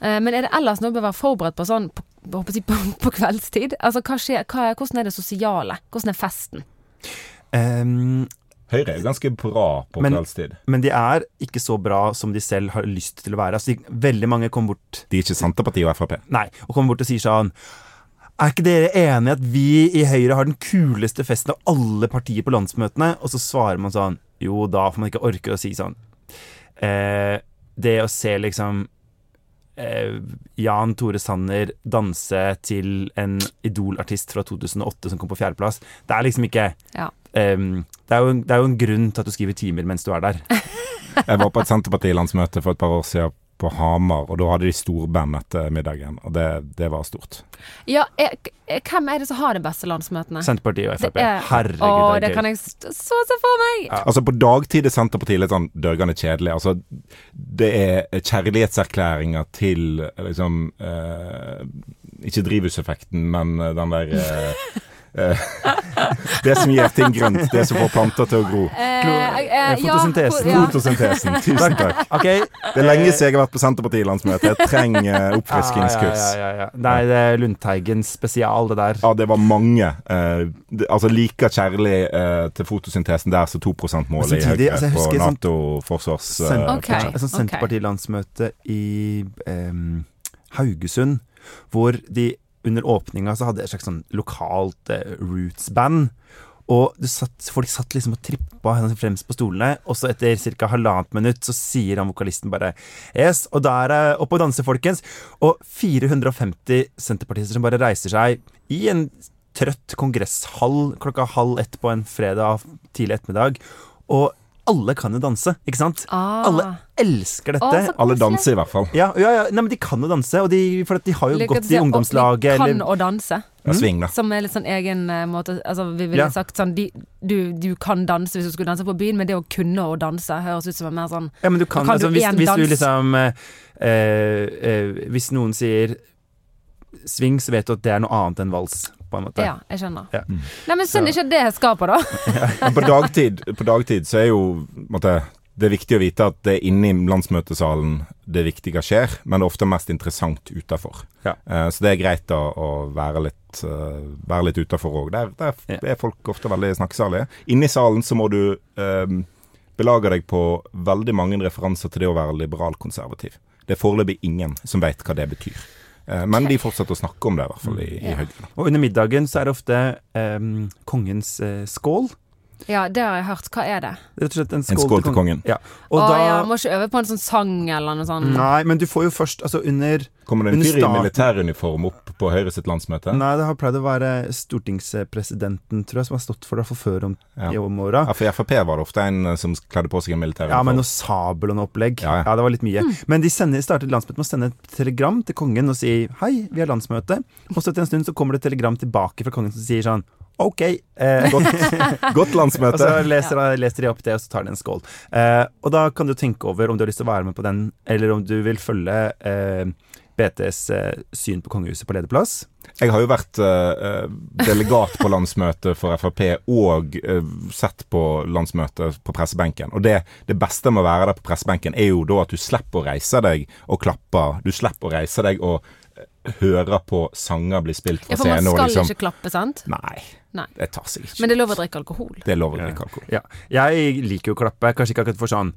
[0.00, 2.42] Eh, men er det ellers noe å være forberedt på sånn på, på,
[3.04, 3.76] på, kveldstid?
[3.78, 5.80] Altså, hva skjer, hva, hvordan er det sosiale?
[5.92, 6.68] Hvordan er festen?
[7.56, 8.28] em,
[8.70, 10.56] Høyre er jo ganske bra på Men- kveldstid.
[10.70, 13.58] Men de er ikke så bra som de selv har lyst til å være.
[13.58, 16.20] Altså, de, veldig mange kommer bort De er ikke Senterpartiet og Frp.
[16.30, 17.50] Nei, og kommer bort og sier sånn
[18.40, 22.42] Er ikke dere enige at vi i Høyre har den kuleste festen av alle partier
[22.46, 23.16] på landsmøtene?
[23.20, 25.94] Og så svarer man sånn Jo, da får man ikke orke å si sånn.
[26.80, 27.40] Eh,
[27.76, 28.86] det å se liksom
[30.60, 36.26] Jan Tore Sanner danse til en idolartist fra 2008 som kom på fjerdeplass, det er
[36.26, 37.08] liksom ikke Ja.
[37.54, 39.86] um, det, er jo, en- det er jo en grunn til at du skriver timer
[39.88, 40.40] mens du er der.
[41.26, 44.66] Jeg var på et Senterparti-landsmøte for et par år siden på Hamar, og da hadde
[44.68, 46.46] de storband etter middagen, og det,
[46.78, 47.42] det var stort.
[47.90, 48.32] Ja, er,
[48.88, 50.42] hvem er det som har de beste landsmøtene?
[50.46, 51.18] Senterpartiet og Frp.
[51.20, 53.88] Er- Herregud, Å, det det kan jeg så se for meg!
[54.00, 56.54] Altså På dagtid er Senterpartiet litt sånn dørgende kjedelig.
[56.56, 56.76] Altså
[57.34, 61.64] Det er kjærlighetserklæringer til liksom eh,
[62.30, 64.80] Ikke drivhuseffekten, men den der eh, eh,
[66.44, 67.42] Det som gir ting grønt.
[67.52, 68.62] Det som får planter til å gro.
[68.72, 70.48] Eh, eh, ja, fotosyntesen.
[70.48, 70.60] ja.
[70.66, 71.38] Fotosyntesen.
[71.44, 72.02] Tusen takk.
[72.18, 72.44] Okay.
[72.74, 74.52] Det er lenge siden jeg har vært på Senterparti-landsmøte.
[74.52, 76.24] Jeg trenger oppfriskingskurs.
[76.36, 76.68] Ja, ja, ja, ja.
[76.86, 79.00] Nei, det er Lundteigen spesial, det der.
[79.02, 79.90] Ja, det var mange.
[80.10, 80.44] Eh,
[80.88, 86.30] altså Like kjærlig eh, til fotosyntesen der som 2%-målet i Høyre altså, på sånn- Nato-forsvars...
[86.40, 87.00] Sen- okay.
[87.10, 87.38] Ok, Et sånt ok.
[87.40, 90.04] Senterpartilandsmøte i um,
[90.58, 91.20] Haugesund,
[91.72, 92.32] hvor de
[92.66, 96.10] under åpninga så hadde jeg et slags sånn lokalt eh, roots-band.
[96.70, 100.68] Og satt, folk satt liksom og trippa fremst på stolene, og så etter ca.
[100.70, 102.74] halvannet minutt så sier han vokalisten bare
[103.10, 105.02] Yes, og da er det oppe og danse, folkens.
[105.42, 109.08] Og 450 senterpartister som bare reiser seg i en
[109.58, 112.62] trøtt kongresshall klokka halv ett på en fredag
[112.94, 113.58] tidlig ettermiddag.
[114.06, 114.30] Og
[114.70, 116.04] alle kan jo danse, ikke sant?
[116.14, 116.46] Ah.
[116.48, 116.64] Alle
[117.00, 117.80] elsker dette.
[118.00, 118.86] Alle danser i hvert fall.
[118.96, 119.42] Ja, ja, ja.
[119.50, 121.78] Nei, men de kan jo danse, og de, for de har jo Lykke gått i
[121.80, 122.44] ungdomslaget.
[122.44, 124.08] De Eller, kan å danse, Ja, sving, da.
[124.12, 126.30] som er litt sånn egen eh, måte Altså, vi ville Ja.
[126.32, 126.86] sagt sånn de,
[127.20, 129.98] du, du kan danse hvis du skulle danse på byen, men det å kunne å
[130.00, 132.30] danse høres ut som en mer sånn ja, men du kan, Kan du altså, hvis,
[132.40, 133.32] hvis du liksom eh,
[133.84, 135.98] eh, Hvis noen sier
[137.06, 139.44] sving, så vet du at det er noe annet enn vals, på en måte.
[139.44, 140.06] Ja, jeg skjønner.
[140.14, 140.22] Ja.
[140.30, 141.98] Nei, men synd ikke det skaper, da.
[142.62, 144.40] Men på dagtid, på dagtid så er jo
[144.92, 145.18] måtte,
[145.60, 147.98] det er viktig å vite at det er inne i landsmøtesalen
[148.30, 151.02] det viktige skjer, men det er ofte mest interessant utafor.
[151.26, 151.34] Ja.
[151.74, 153.98] så det er greit å, å være litt, uh,
[154.30, 155.10] være litt utafor òg.
[155.16, 155.80] Der, der Ja.
[155.82, 157.26] er folk ofte veldig snakkesalige.
[157.50, 159.24] Inne i salen så må du um,
[159.80, 163.36] belage deg på veldig mange referanser til det å være liberal-konservativ.
[163.66, 165.58] Det er foreløpig ingen som vet hva det betyr.
[166.06, 168.14] Eh, men de fortsetter å snakke om det, i hvert fall i, i.
[168.20, 168.50] Høyre.
[168.54, 169.80] Og under middagen så er det ofte
[170.16, 172.10] um, kongens uh, skål.
[172.68, 173.48] Ja, det har jeg hørt.
[173.54, 173.92] Hva er det?
[174.20, 175.42] Rett og slett en En skål, skål til kongen.
[175.48, 175.56] Ja.
[175.90, 178.28] Og Å da ja, må ikke øve på en sånn sang eller noe sånt.
[178.36, 182.12] Nei, men du får jo først Altså under Kommer det en fyr i militæruniform opp
[182.20, 183.10] på Høyre sitt landsmøte?
[183.18, 186.78] Nei, det har pleid å være stortingspresidenten, tror jeg, som har stått for det for
[186.78, 187.50] før om, Ja.
[187.52, 188.04] i om åra.
[188.06, 190.54] Ja, for Frp var det ofte en eh, som kledde på seg en militæruniform.
[190.54, 192.02] Ja, men noe sabel og noe opplegg.
[192.02, 192.36] Ja, Ja, ja.
[192.36, 192.82] det var litt mye.
[193.08, 196.48] Men de sender, startet landsmøtet med å sende et telegram til kongen og si hei,
[196.52, 197.22] vi har landsmøte.
[197.56, 199.82] Og så etter en stund så kommer det et telegram tilbake fra kongen som sier
[199.82, 200.04] sånn
[200.46, 200.62] ok.
[201.00, 201.52] Eh, Godt,
[202.18, 204.82] godt og så leser, leser de opp det, og så tar de en skål.
[205.12, 207.36] Eh, og da kan du tenke over om du har lyst til å være med
[207.38, 209.66] på den, eller om du vil følge eh,
[210.20, 212.42] BTs eh, syn på kongehuset på lederplass.
[212.80, 214.04] Jeg har jo vært eh,
[214.46, 216.22] delegat på landsmøtet for Frp
[216.52, 217.24] og eh,
[217.56, 219.72] sett på landsmøtet på pressebenken.
[219.76, 222.40] Og det, det beste med å være der på pressebenken er jo da at du
[222.40, 224.24] slipper å reise deg og klappe.
[224.44, 225.66] Du slipper å reise deg og
[226.24, 229.64] eh, høre på sanger bli spilt Ja, for man skal liksom ikke klappe, sant?
[229.70, 229.96] Nei,
[230.36, 230.46] Nei.
[230.58, 231.22] det tar seg ikke.
[231.22, 232.12] Men det er lov å drikke alkohol.
[232.20, 233.10] Det er lov å drikke alkohol.
[233.12, 233.24] Ja.
[233.52, 235.52] Jeg liker jo å klappe, kanskje ikke akkurat for sånn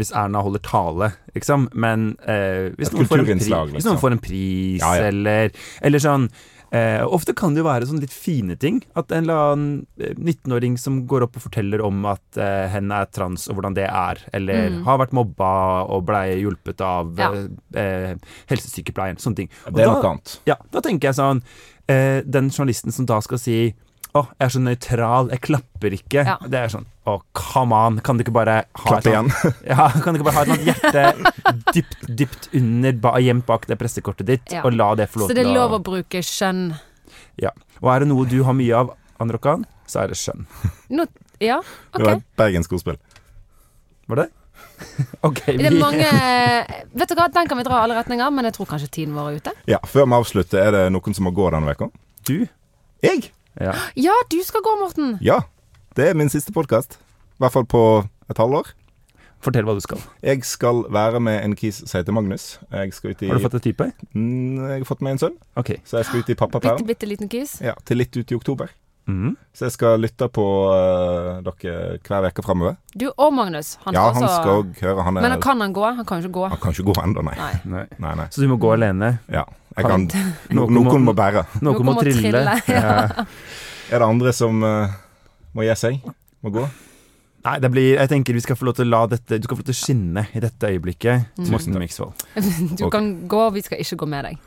[0.00, 3.96] hvis Erna holder tale, liksom, men eh, hvis, noen får en pri, kulturinnslag, hvis noen
[3.96, 4.00] liksom.
[4.00, 5.10] får en pris, Ja, ja.
[5.10, 5.52] eller,
[5.84, 6.30] eller sånn
[6.72, 8.80] eh, Ofte kan det jo være sånne litt fine ting.
[8.96, 12.90] At en eller annen eh, 19-åring som går opp og forteller om at eh, hen
[12.94, 14.84] er trans, og hvordan det er, eller Mm.
[14.84, 15.50] har vært mobba
[15.90, 17.32] og blei hjulpet av Ja.
[17.32, 18.14] eh, eh,
[18.50, 19.18] helsesykepleieren.
[19.18, 19.50] Sånne ting.
[19.66, 20.38] Og Det er noe annet.
[20.46, 21.42] ja, da tenker jeg sånn
[21.88, 23.74] eh, Den journalisten som da skal si
[24.10, 26.22] Å, jeg er så nøytral, jeg klapper ikke.
[26.26, 26.34] Ja.
[26.50, 27.98] Det er sånn Å, come on.
[28.02, 29.28] Kan du ikke bare ha Klapp et igjen.
[29.30, 33.46] sånt, ja, kan du ikke bare ha et sånt hjerte dypt, dypt under, ba, gjemt
[33.46, 34.64] bak det pressekortet ditt, Ja.
[34.66, 36.64] og la det få lov Så det er lov å bruke skjønn.
[37.40, 37.52] Ja.
[37.80, 38.92] Og er det noe du har mye av,
[39.22, 40.46] Anrokan, så er det skjønn.
[40.96, 41.06] No,
[41.42, 41.60] ja,
[41.94, 42.98] Det var et bergensk ordspill.
[44.10, 44.28] Var det?
[45.28, 46.06] ok, Det er mange
[46.96, 49.30] Vet du hva, den kan vi dra alle retninger, men jeg tror kanskje tiden vår
[49.30, 49.52] er ute.
[49.70, 51.90] Ja, Før vi avslutter, er det noen som må gå denne uka?
[52.28, 52.38] Du?
[53.04, 53.30] Jeg?
[53.58, 53.74] Ja.
[53.98, 55.16] Ja, du skal gå, Morten!
[55.24, 55.40] Ja.
[55.96, 56.98] Det er min siste podkast.
[57.00, 57.80] I hvert fall på
[58.30, 58.68] et halvår.
[59.40, 59.98] Fortell hva du skal.
[60.22, 62.58] Jeg skal være med en kis som heter Magnus.
[62.70, 63.86] Jeg skal ut i Har du fått et type?
[64.12, 65.78] Mm, Jeg har fått meg en sønn, Okay.
[65.88, 66.86] så jeg skal ut i Bitte, pappaperm.
[66.86, 67.56] bitte liten kis.
[67.64, 68.68] Ja, til litt ut i oktober.
[69.10, 69.36] Mhm.
[69.56, 72.76] Så jeg skal lytte på uh, dere hver uke framover.
[72.94, 73.74] Du og Magnus.
[73.84, 75.04] Han Ja, skal han også skal òg høre.
[75.08, 75.84] Han, er, Men kan han gå?
[75.98, 76.48] Han kan jo ikke gå.
[76.52, 77.34] han kan ikke gå ennå, nei.
[77.64, 77.84] Nei.
[77.98, 78.14] Nei.
[78.22, 78.26] nei.
[78.30, 79.18] Så du må gå alene?
[79.28, 79.44] Ja.
[79.76, 80.06] Jeg kan,
[80.50, 81.44] no, Noen må- må bære.
[81.60, 82.30] Noen Noen må må trille.
[82.30, 83.24] trille, Ja.
[83.90, 84.86] Er det andre som uh,
[85.54, 86.00] må gi seg?
[86.42, 86.64] Må gå?
[87.44, 89.56] Nei, det blir Jeg tenker vi skal få lov til å la dette Du skal
[89.56, 91.30] få lov til å skinne i dette øyeblikket.
[91.40, 91.46] Mm.
[91.54, 92.24] Morten Miksvold.
[92.80, 94.38] Du kan gå, vi skal ikke gå med deg.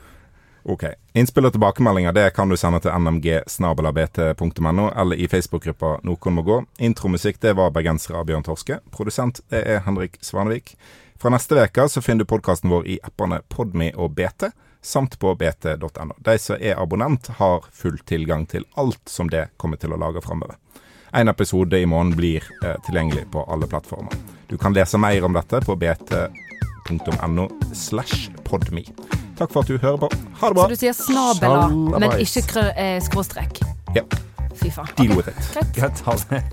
[0.64, 0.84] Ok.
[1.14, 6.60] Innspill og tilbakemeldinger det kan du sende til nmg.bt.no eller i Facebook-gruppa Noen må gå.
[6.80, 8.80] Intromusikk det var bergensere av Bjørn Torske.
[8.96, 10.78] Produsent det er Henrik Svanevik.
[11.20, 14.50] Fra neste uke så finner du podkasten vår i appene Podme og BT,
[14.84, 16.16] samt på bt.no.
[16.20, 20.24] De som er abonnent, har full tilgang til alt som det kommer til å lage
[20.24, 20.58] framover.
[21.14, 24.16] En episode i måneden blir eh, tilgjengelig på alle plattformer.
[24.50, 28.84] Du kan lese mer om dette på bt.no slash podme.
[29.38, 30.10] Takk for at du hører på.
[30.42, 30.68] Ha det bra.
[30.68, 33.64] Så du sier snabela, men ikke eh, skråstrek.
[33.98, 34.06] Ja.
[34.60, 34.94] Fy faen.
[34.98, 35.40] Deal with it.
[35.56, 35.74] Greit.
[35.78, 36.44] Greit, ha det.